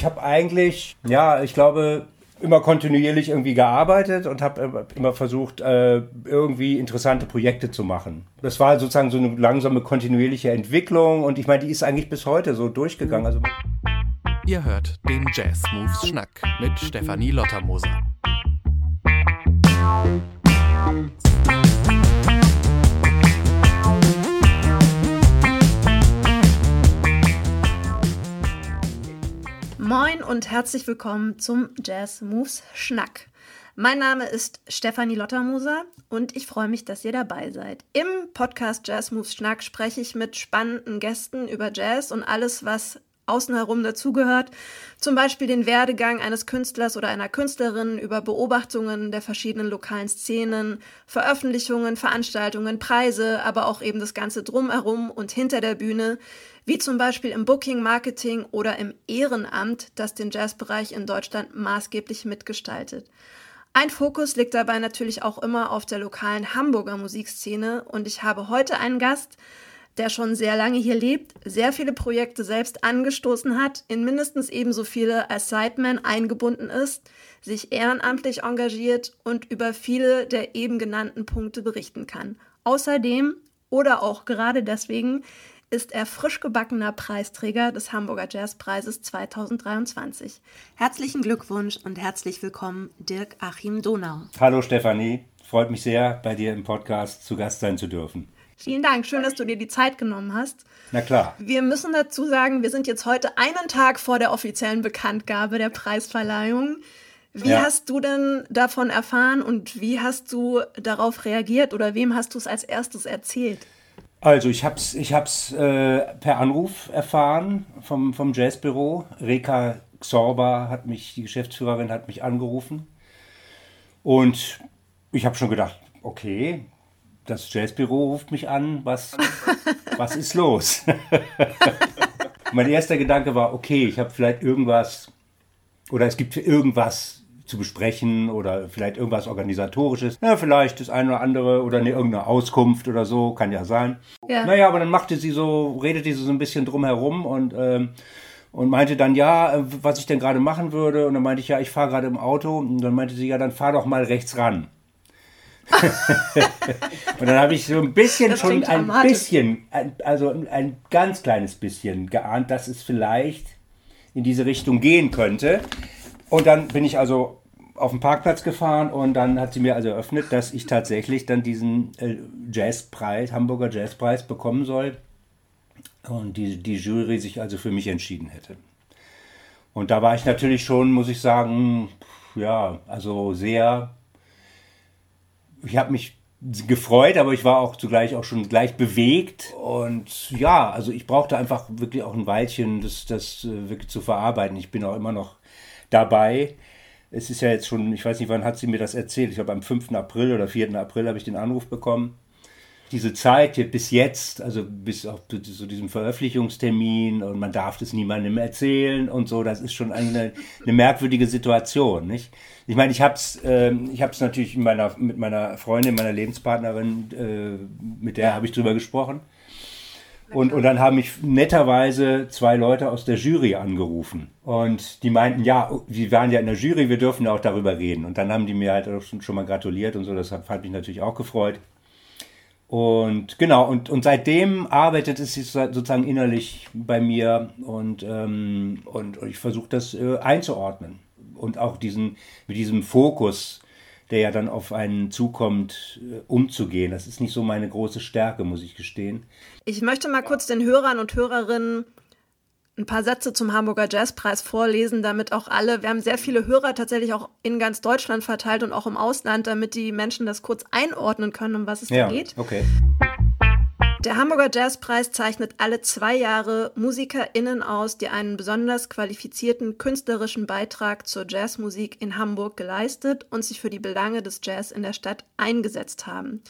ich 0.00 0.06
habe 0.06 0.22
eigentlich, 0.22 0.96
ja, 1.06 1.42
ich 1.42 1.52
glaube, 1.52 2.06
immer 2.40 2.62
kontinuierlich 2.62 3.28
irgendwie 3.28 3.52
gearbeitet 3.52 4.26
und 4.26 4.40
habe 4.40 4.86
immer 4.94 5.12
versucht, 5.12 5.60
äh, 5.60 6.00
irgendwie 6.24 6.78
interessante 6.78 7.26
Projekte 7.26 7.70
zu 7.70 7.84
machen. 7.84 8.24
Das 8.40 8.58
war 8.60 8.80
sozusagen 8.80 9.10
so 9.10 9.18
eine 9.18 9.36
langsame 9.36 9.82
kontinuierliche 9.82 10.52
Entwicklung 10.52 11.22
und 11.22 11.38
ich 11.38 11.46
meine, 11.46 11.66
die 11.66 11.70
ist 11.70 11.82
eigentlich 11.82 12.08
bis 12.08 12.24
heute 12.24 12.54
so 12.54 12.70
durchgegangen. 12.70 13.26
Also 13.26 13.42
Ihr 14.46 14.64
hört 14.64 14.98
den 15.06 15.26
Jazz 15.34 15.64
Moves 15.70 16.08
Schnack 16.08 16.30
mit 16.60 16.78
Stefanie 16.78 17.32
Lottermoser. 17.32 18.00
Und 30.30 30.48
herzlich 30.48 30.86
willkommen 30.86 31.40
zum 31.40 31.70
Jazz 31.84 32.20
Moves 32.20 32.62
Schnack. 32.72 33.26
Mein 33.74 33.98
Name 33.98 34.26
ist 34.28 34.60
Stefanie 34.68 35.16
Lottermoser 35.16 35.86
und 36.08 36.36
ich 36.36 36.46
freue 36.46 36.68
mich, 36.68 36.84
dass 36.84 37.04
ihr 37.04 37.10
dabei 37.10 37.50
seid. 37.50 37.84
Im 37.94 38.06
Podcast 38.32 38.86
Jazz 38.86 39.10
Moves 39.10 39.34
Schnack 39.34 39.64
spreche 39.64 40.00
ich 40.00 40.14
mit 40.14 40.36
spannenden 40.36 41.00
Gästen 41.00 41.48
über 41.48 41.72
Jazz 41.74 42.12
und 42.12 42.22
alles, 42.22 42.64
was 42.64 43.00
außen 43.26 43.56
herum 43.56 43.82
dazugehört. 43.82 44.52
Zum 45.00 45.16
Beispiel 45.16 45.48
den 45.48 45.66
Werdegang 45.66 46.20
eines 46.20 46.46
Künstlers 46.46 46.96
oder 46.96 47.08
einer 47.08 47.28
Künstlerin 47.28 47.98
über 47.98 48.20
Beobachtungen 48.20 49.10
der 49.10 49.22
verschiedenen 49.22 49.68
lokalen 49.68 50.08
Szenen, 50.08 50.80
Veröffentlichungen, 51.06 51.96
Veranstaltungen, 51.96 52.78
Preise, 52.78 53.42
aber 53.42 53.66
auch 53.66 53.82
eben 53.82 53.98
das 53.98 54.14
Ganze 54.14 54.44
drumherum 54.44 55.10
und 55.10 55.32
hinter 55.32 55.60
der 55.60 55.74
Bühne 55.74 56.18
wie 56.64 56.78
zum 56.78 56.98
Beispiel 56.98 57.30
im 57.30 57.44
Booking, 57.44 57.82
Marketing 57.82 58.44
oder 58.50 58.78
im 58.78 58.94
Ehrenamt, 59.06 59.88
das 59.94 60.14
den 60.14 60.30
Jazzbereich 60.30 60.92
in 60.92 61.06
Deutschland 61.06 61.54
maßgeblich 61.54 62.24
mitgestaltet. 62.24 63.10
Ein 63.72 63.90
Fokus 63.90 64.34
liegt 64.34 64.54
dabei 64.54 64.78
natürlich 64.80 65.22
auch 65.22 65.38
immer 65.38 65.70
auf 65.70 65.86
der 65.86 66.00
lokalen 66.00 66.54
Hamburger 66.54 66.96
Musikszene 66.96 67.84
und 67.84 68.06
ich 68.06 68.22
habe 68.22 68.48
heute 68.48 68.78
einen 68.78 68.98
Gast, 68.98 69.36
der 69.96 70.08
schon 70.08 70.34
sehr 70.34 70.56
lange 70.56 70.78
hier 70.78 70.94
lebt, 70.94 71.32
sehr 71.44 71.72
viele 71.72 71.92
Projekte 71.92 72.42
selbst 72.42 72.84
angestoßen 72.84 73.60
hat, 73.60 73.84
in 73.86 74.04
mindestens 74.04 74.48
ebenso 74.48 74.84
viele 74.84 75.30
als 75.30 75.48
Sideman 75.48 75.98
eingebunden 76.04 76.70
ist, 76.70 77.10
sich 77.42 77.72
ehrenamtlich 77.72 78.42
engagiert 78.42 79.16
und 79.24 79.50
über 79.50 79.74
viele 79.74 80.26
der 80.26 80.54
eben 80.54 80.78
genannten 80.78 81.26
Punkte 81.26 81.62
berichten 81.62 82.06
kann. 82.06 82.38
Außerdem 82.64 83.36
oder 83.68 84.02
auch 84.02 84.24
gerade 84.24 84.62
deswegen 84.62 85.22
ist 85.70 85.92
er 85.92 86.04
frisch 86.04 86.40
gebackener 86.40 86.90
Preisträger 86.90 87.70
des 87.70 87.92
Hamburger 87.92 88.26
Jazzpreises 88.28 89.02
2023. 89.02 90.40
Herzlichen 90.74 91.22
Glückwunsch 91.22 91.78
und 91.84 91.96
herzlich 91.96 92.42
willkommen, 92.42 92.90
Dirk 92.98 93.36
Achim 93.38 93.80
Donau. 93.80 94.22
Hallo 94.40 94.62
Stefanie, 94.62 95.24
freut 95.44 95.70
mich 95.70 95.82
sehr, 95.82 96.20
bei 96.24 96.34
dir 96.34 96.52
im 96.52 96.64
Podcast 96.64 97.24
zu 97.24 97.36
Gast 97.36 97.60
sein 97.60 97.78
zu 97.78 97.86
dürfen. 97.86 98.28
Vielen 98.56 98.82
Dank, 98.82 99.06
schön, 99.06 99.22
dass 99.22 99.36
du 99.36 99.44
dir 99.44 99.56
die 99.56 99.68
Zeit 99.68 99.96
genommen 99.96 100.34
hast. 100.34 100.66
Na 100.90 101.02
klar. 101.02 101.36
Wir 101.38 101.62
müssen 101.62 101.92
dazu 101.92 102.26
sagen, 102.26 102.64
wir 102.64 102.70
sind 102.70 102.88
jetzt 102.88 103.06
heute 103.06 103.38
einen 103.38 103.68
Tag 103.68 104.00
vor 104.00 104.18
der 104.18 104.32
offiziellen 104.32 104.82
Bekanntgabe 104.82 105.58
der 105.58 105.70
Preisverleihung. 105.70 106.78
Wie 107.32 107.50
ja. 107.50 107.62
hast 107.62 107.88
du 107.88 108.00
denn 108.00 108.42
davon 108.50 108.90
erfahren 108.90 109.40
und 109.40 109.80
wie 109.80 110.00
hast 110.00 110.32
du 110.32 110.62
darauf 110.74 111.24
reagiert 111.24 111.74
oder 111.74 111.94
wem 111.94 112.16
hast 112.16 112.34
du 112.34 112.38
es 112.38 112.48
als 112.48 112.64
erstes 112.64 113.06
erzählt? 113.06 113.60
Also 114.20 114.50
ich 114.50 114.64
habe 114.64 114.74
es 114.74 114.94
ich 114.94 115.14
hab's, 115.14 115.52
äh, 115.52 116.14
per 116.20 116.38
Anruf 116.38 116.90
erfahren 116.92 117.64
vom, 117.80 118.12
vom 118.12 118.34
Jazzbüro. 118.34 119.06
Reka 119.20 119.80
Xorba 119.98 120.68
hat 120.68 120.86
mich, 120.86 121.14
die 121.14 121.22
Geschäftsführerin 121.22 121.90
hat 121.90 122.06
mich 122.06 122.22
angerufen. 122.22 122.86
Und 124.02 124.60
ich 125.12 125.24
habe 125.24 125.36
schon 125.36 125.50
gedacht, 125.50 125.78
okay, 126.02 126.66
das 127.24 127.52
Jazzbüro 127.52 128.12
ruft 128.12 128.30
mich 128.30 128.48
an, 128.48 128.84
was, 128.84 129.16
was 129.96 130.16
ist 130.16 130.34
los? 130.34 130.84
mein 132.52 132.68
erster 132.68 132.98
Gedanke 132.98 133.34
war, 133.34 133.54
okay, 133.54 133.86
ich 133.86 133.98
habe 133.98 134.10
vielleicht 134.10 134.42
irgendwas 134.42 135.10
oder 135.90 136.06
es 136.06 136.16
gibt 136.16 136.36
irgendwas 136.36 137.24
zu 137.50 137.58
besprechen 137.58 138.30
oder 138.30 138.68
vielleicht 138.68 138.96
irgendwas 138.96 139.26
Organisatorisches. 139.26 140.18
Ja, 140.22 140.36
vielleicht 140.36 140.80
das 140.80 140.88
eine 140.88 141.10
oder 141.10 141.20
andere 141.20 141.62
oder 141.62 141.78
eine, 141.78 141.90
irgendeine 141.90 142.26
Auskunft 142.26 142.88
oder 142.88 143.04
so, 143.04 143.34
kann 143.34 143.52
ja 143.52 143.64
sein. 143.64 143.98
Ja. 144.28 144.46
Naja, 144.46 144.68
aber 144.68 144.78
dann 144.78 144.88
machte 144.88 145.16
sie 145.16 145.30
so, 145.30 145.78
redete 145.82 146.04
sie 146.14 146.24
so 146.24 146.30
ein 146.30 146.38
bisschen 146.38 146.64
drum 146.64 146.84
herum 146.84 147.26
und, 147.26 147.52
ähm, 147.58 147.90
und 148.52 148.70
meinte 148.70 148.96
dann, 148.96 149.14
ja, 149.14 149.56
äh, 149.56 149.64
was 149.82 149.98
ich 149.98 150.06
denn 150.06 150.20
gerade 150.20 150.40
machen 150.40 150.72
würde. 150.72 151.06
Und 151.06 151.14
dann 151.14 151.22
meinte 151.22 151.40
ich, 151.40 151.48
ja, 151.48 151.60
ich 151.60 151.70
fahre 151.70 151.90
gerade 151.90 152.06
im 152.06 152.16
Auto. 152.16 152.58
Und 152.58 152.78
dann 152.78 152.94
meinte 152.94 153.14
sie, 153.14 153.28
ja, 153.28 153.38
dann 153.38 153.50
fahr 153.52 153.72
doch 153.72 153.84
mal 153.84 154.04
rechts 154.04 154.36
ran. 154.38 154.68
und 157.20 157.28
dann 157.28 157.38
habe 157.38 157.54
ich 157.54 157.66
so 157.66 157.80
ein 157.80 157.94
bisschen 157.94 158.30
das 158.30 158.40
schon 158.40 158.64
ein 158.64 158.90
bisschen, 159.02 159.68
also 160.04 160.34
ein 160.50 160.78
ganz 160.90 161.22
kleines 161.22 161.54
bisschen 161.54 162.10
geahnt, 162.10 162.50
dass 162.50 162.66
es 162.66 162.82
vielleicht 162.82 163.46
in 164.14 164.24
diese 164.24 164.46
Richtung 164.46 164.80
gehen 164.80 165.12
könnte. 165.12 165.60
Und 166.28 166.46
dann 166.46 166.68
bin 166.68 166.84
ich 166.84 166.98
also 166.98 167.39
auf 167.80 167.90
den 167.92 168.00
Parkplatz 168.00 168.42
gefahren 168.42 168.92
und 168.92 169.14
dann 169.14 169.40
hat 169.40 169.54
sie 169.54 169.60
mir 169.60 169.74
also 169.74 169.88
eröffnet, 169.88 170.26
dass 170.30 170.52
ich 170.52 170.66
tatsächlich 170.66 171.26
dann 171.26 171.42
diesen 171.42 171.92
äh, 171.98 172.16
Jazzpreis, 172.52 173.32
Hamburger 173.32 173.70
Jazzpreis 173.70 174.26
bekommen 174.26 174.64
soll 174.64 174.98
und 176.08 176.36
die, 176.36 176.62
die 176.62 176.76
Jury 176.76 177.18
sich 177.18 177.40
also 177.40 177.56
für 177.56 177.70
mich 177.70 177.86
entschieden 177.86 178.28
hätte. 178.28 178.56
Und 179.72 179.90
da 179.90 180.02
war 180.02 180.14
ich 180.14 180.24
natürlich 180.24 180.64
schon, 180.64 180.92
muss 180.92 181.08
ich 181.08 181.20
sagen, 181.20 181.88
ja, 182.34 182.80
also 182.86 183.32
sehr, 183.32 183.94
ich 185.64 185.76
habe 185.76 185.92
mich 185.92 186.18
gefreut, 186.66 187.16
aber 187.16 187.32
ich 187.32 187.44
war 187.44 187.58
auch 187.58 187.76
zugleich 187.76 188.14
auch 188.14 188.24
schon 188.24 188.48
gleich 188.48 188.76
bewegt 188.76 189.54
und 189.62 190.30
ja, 190.30 190.70
also 190.70 190.92
ich 190.92 191.06
brauchte 191.06 191.36
einfach 191.36 191.64
wirklich 191.68 192.02
auch 192.02 192.14
ein 192.14 192.26
Weilchen, 192.26 192.80
das, 192.80 193.06
das 193.06 193.44
äh, 193.44 193.68
wirklich 193.68 193.88
zu 193.90 194.00
verarbeiten. 194.00 194.56
Ich 194.56 194.70
bin 194.70 194.84
auch 194.84 194.96
immer 194.96 195.12
noch 195.12 195.36
dabei 195.90 196.56
es 197.10 197.30
ist 197.30 197.40
ja 197.40 197.50
jetzt 197.50 197.66
schon, 197.66 197.92
ich 197.92 198.04
weiß 198.04 198.20
nicht, 198.20 198.28
wann 198.28 198.44
hat 198.44 198.58
sie 198.58 198.66
mir 198.66 198.78
das 198.78 198.94
erzählt? 198.94 199.30
Ich 199.30 199.34
glaube, 199.34 199.52
am 199.52 199.62
5. 199.62 199.92
April 199.92 200.32
oder 200.32 200.46
4. 200.46 200.74
April 200.74 201.08
habe 201.08 201.18
ich 201.18 201.24
den 201.24 201.36
Anruf 201.36 201.66
bekommen. 201.66 202.16
Diese 202.92 203.12
Zeit 203.12 203.54
hier 203.54 203.70
bis 203.70 203.92
jetzt, 203.92 204.42
also 204.42 204.64
bis 204.68 205.06
auf 205.06 205.22
zu 205.28 205.38
diesem 205.38 205.88
Veröffentlichungstermin 205.88 207.22
und 207.22 207.38
man 207.38 207.52
darf 207.52 207.78
das 207.78 207.92
niemandem 207.92 208.36
erzählen 208.36 209.08
und 209.08 209.28
so, 209.28 209.44
das 209.44 209.60
ist 209.60 209.74
schon 209.74 209.92
eine, 209.92 210.32
eine 210.64 210.72
merkwürdige 210.72 211.28
Situation, 211.28 212.08
nicht? 212.08 212.32
Ich 212.66 212.74
meine, 212.74 212.90
ich 212.90 213.00
habe 213.00 213.14
es 213.14 213.36
äh, 213.44 213.72
ich 213.92 214.02
hab's 214.02 214.20
natürlich 214.20 214.56
meiner, 214.56 214.96
mit 214.98 215.18
meiner 215.18 215.56
Freundin, 215.56 215.94
meiner 215.94 216.12
Lebenspartnerin, 216.12 217.10
äh, 217.16 218.04
mit 218.04 218.16
der 218.16 218.34
habe 218.34 218.46
ich 218.46 218.52
drüber 218.52 218.74
gesprochen. 218.74 219.20
Und, 220.32 220.52
und 220.52 220.62
dann 220.62 220.78
haben 220.78 220.96
mich 220.96 221.22
netterweise 221.22 222.28
zwei 222.28 222.56
Leute 222.56 222.90
aus 222.90 223.04
der 223.04 223.16
Jury 223.16 223.56
angerufen. 223.56 224.28
Und 224.44 225.02
die 225.02 225.10
meinten, 225.10 225.42
ja, 225.42 225.70
wir 225.88 226.12
waren 226.12 226.30
ja 226.30 226.38
in 226.38 226.46
der 226.46 226.54
Jury, 226.54 226.88
wir 226.88 226.98
dürfen 226.98 227.26
ja 227.26 227.32
auch 227.32 227.40
darüber 227.40 227.78
reden. 227.78 228.04
Und 228.04 228.16
dann 228.16 228.32
haben 228.32 228.46
die 228.46 228.54
mir 228.54 228.72
halt 228.72 228.88
auch 228.88 229.02
schon, 229.02 229.22
schon 229.22 229.34
mal 229.34 229.44
gratuliert 229.44 229.96
und 229.96 230.04
so, 230.04 230.14
das 230.14 230.30
hat, 230.30 230.48
hat 230.48 230.62
mich 230.62 230.70
natürlich 230.70 231.02
auch 231.02 231.14
gefreut. 231.14 231.58
Und 232.68 233.36
genau, 233.40 233.68
und, 233.68 233.90
und 233.90 234.04
seitdem 234.04 234.68
arbeitet 234.68 235.18
es 235.18 235.34
sich 235.34 235.50
sozusagen 235.50 236.04
innerlich 236.04 236.68
bei 236.72 237.00
mir 237.00 237.50
und, 237.64 238.04
ähm, 238.04 238.82
und, 238.84 239.20
ich 239.24 239.38
versuche 239.38 239.68
das 239.68 239.94
äh, 239.94 240.18
einzuordnen. 240.18 241.00
Und 241.34 241.58
auch 241.58 241.76
diesen, 241.76 242.16
mit 242.46 242.56
diesem 242.56 242.84
Fokus 242.84 243.60
der 244.10 244.20
ja 244.20 244.30
dann 244.30 244.48
auf 244.48 244.72
einen 244.72 245.10
zukommt, 245.10 246.00
äh, 246.02 246.20
umzugehen. 246.26 246.90
Das 246.90 247.06
ist 247.06 247.20
nicht 247.20 247.32
so 247.32 247.42
meine 247.42 247.68
große 247.68 248.00
Stärke, 248.00 248.44
muss 248.44 248.62
ich 248.62 248.74
gestehen. 248.74 249.24
Ich 249.64 249.82
möchte 249.82 250.08
mal 250.08 250.22
kurz 250.22 250.46
den 250.46 250.62
Hörern 250.62 250.98
und 250.98 251.14
Hörerinnen 251.14 251.84
ein 252.76 252.86
paar 252.86 253.02
Sätze 253.02 253.32
zum 253.32 253.52
Hamburger 253.52 253.86
Jazzpreis 253.90 254.42
vorlesen, 254.42 255.02
damit 255.02 255.32
auch 255.32 255.48
alle, 255.48 255.82
wir 255.82 255.88
haben 255.88 256.00
sehr 256.00 256.18
viele 256.18 256.46
Hörer 256.46 256.74
tatsächlich 256.74 257.12
auch 257.12 257.28
in 257.42 257.58
ganz 257.58 257.80
Deutschland 257.80 258.24
verteilt 258.24 258.62
und 258.62 258.72
auch 258.72 258.86
im 258.86 258.96
Ausland, 258.96 259.46
damit 259.46 259.74
die 259.74 259.92
Menschen 259.92 260.26
das 260.26 260.42
kurz 260.42 260.64
einordnen 260.70 261.32
können, 261.32 261.54
um 261.54 261.66
was 261.66 261.82
es 261.82 261.90
ja, 261.90 262.08
da 262.08 262.12
geht. 262.12 262.34
Okay. 262.36 262.64
Der 264.04 264.16
Hamburger 264.16 264.48
Jazzpreis 264.50 265.12
zeichnet 265.12 265.56
alle 265.58 265.82
zwei 265.82 266.16
Jahre 266.16 266.72
MusikerInnen 266.74 267.62
aus, 267.62 267.98
die 267.98 268.08
einen 268.08 268.38
besonders 268.38 268.88
qualifizierten 268.88 269.76
künstlerischen 269.76 270.46
Beitrag 270.46 271.06
zur 271.06 271.26
Jazzmusik 271.28 272.00
in 272.00 272.16
Hamburg 272.16 272.56
geleistet 272.56 273.26
und 273.28 273.44
sich 273.44 273.60
für 273.60 273.68
die 273.68 273.78
Belange 273.78 274.22
des 274.22 274.40
Jazz 274.42 274.70
in 274.70 274.82
der 274.82 274.94
Stadt 274.94 275.26
eingesetzt 275.36 276.06
haben. 276.06 276.42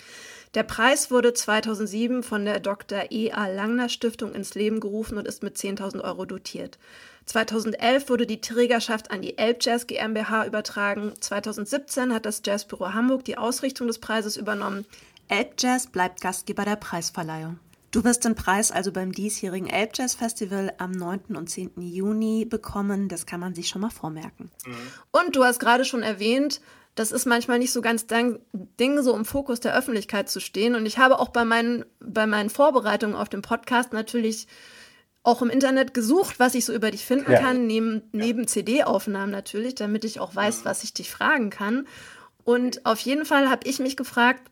Der 0.55 0.62
Preis 0.62 1.11
wurde 1.11 1.32
2007 1.32 2.23
von 2.23 2.44
der 2.44 2.61
Dr. 2.61 3.11
E. 3.11 3.32
A. 3.32 3.49
Langner 3.49 3.88
Stiftung 3.88 4.32
ins 4.32 4.55
Leben 4.55 4.79
gerufen 4.79 5.19
und 5.19 5.26
ist 5.26 5.43
mit 5.43 5.56
10.000 5.56 6.05
Euro 6.05 6.26
dotiert. 6.26 6.79
2011 7.26 8.08
wurde 8.08 8.26
die 8.26 8.41
Trägerschaft 8.41 9.11
an 9.11 9.23
die 9.23 9.38
Elbjazz 9.38 9.87
GmbH 9.87 10.47
übertragen. 10.47 11.12
2017 11.20 12.12
hat 12.12 12.26
das 12.26 12.43
Jazzbüro 12.44 12.93
Hamburg 12.94 13.25
die 13.25 13.38
Ausrichtung 13.38 13.87
des 13.87 13.99
Preises 13.99 14.37
übernommen. 14.37 14.87
Elbjazz 15.31 15.87
bleibt 15.87 16.21
Gastgeber 16.21 16.65
der 16.65 16.77
Preisverleihung. 16.77 17.61
Du 17.93 18.05
wirst 18.05 18.25
den 18.25 18.35
Preis 18.35 18.71
also 18.71 18.93
beim 18.93 19.12
diesjährigen 19.12 19.69
Elb 19.69 19.93
Jazz 19.94 20.15
Festival 20.15 20.73
am 20.79 20.93
9. 20.93 21.37
und 21.37 21.49
10. 21.49 21.73
Juni 21.81 22.44
bekommen. 22.44 23.09
Das 23.09 23.27
kann 23.27 23.41
man 23.41 23.55
sich 23.55 23.69
schon 23.69 23.81
mal 23.81 23.91
vormerken. 23.91 24.50
Mhm. 24.67 24.75
Und 25.12 25.37
du 25.37 25.44
hast 25.44 25.61
gerade 25.61 25.85
schon 25.85 26.03
erwähnt, 26.03 26.61
das 26.94 27.12
ist 27.12 27.27
manchmal 27.27 27.59
nicht 27.59 27.73
so 27.73 27.81
ganz 27.81 28.06
dein 28.06 28.38
Ding, 28.53 29.03
so 29.03 29.15
im 29.15 29.25
Fokus 29.25 29.61
der 29.61 29.77
Öffentlichkeit 29.77 30.29
zu 30.29 30.41
stehen. 30.41 30.75
Und 30.75 30.85
ich 30.85 30.99
habe 30.99 31.19
auch 31.19 31.29
bei 31.29 31.44
meinen, 31.44 31.85
bei 32.00 32.26
meinen 32.26 32.50
Vorbereitungen 32.50 33.17
auf 33.17 33.29
den 33.29 33.43
Podcast 33.43 33.93
natürlich 33.93 34.49
auch 35.23 35.43
im 35.43 35.50
Internet 35.50 35.94
gesucht, 35.94 36.38
was 36.38 36.55
ich 36.55 36.65
so 36.65 36.73
über 36.73 36.91
dich 36.91 37.05
finden 37.05 37.31
ja. 37.31 37.41
kann, 37.41 37.67
neben, 37.67 38.03
neben 38.12 38.47
CD-Aufnahmen 38.47 39.31
natürlich, 39.31 39.75
damit 39.75 40.05
ich 40.05 40.19
auch 40.19 40.35
weiß, 40.35 40.65
was 40.65 40.83
ich 40.83 40.94
dich 40.94 41.11
fragen 41.11 41.50
kann. 41.50 41.87
Und 42.44 42.87
auf 42.87 43.00
jeden 43.00 43.25
Fall 43.25 43.50
habe 43.50 43.69
ich 43.69 43.81
mich 43.81 43.97
gefragt, 43.97 44.43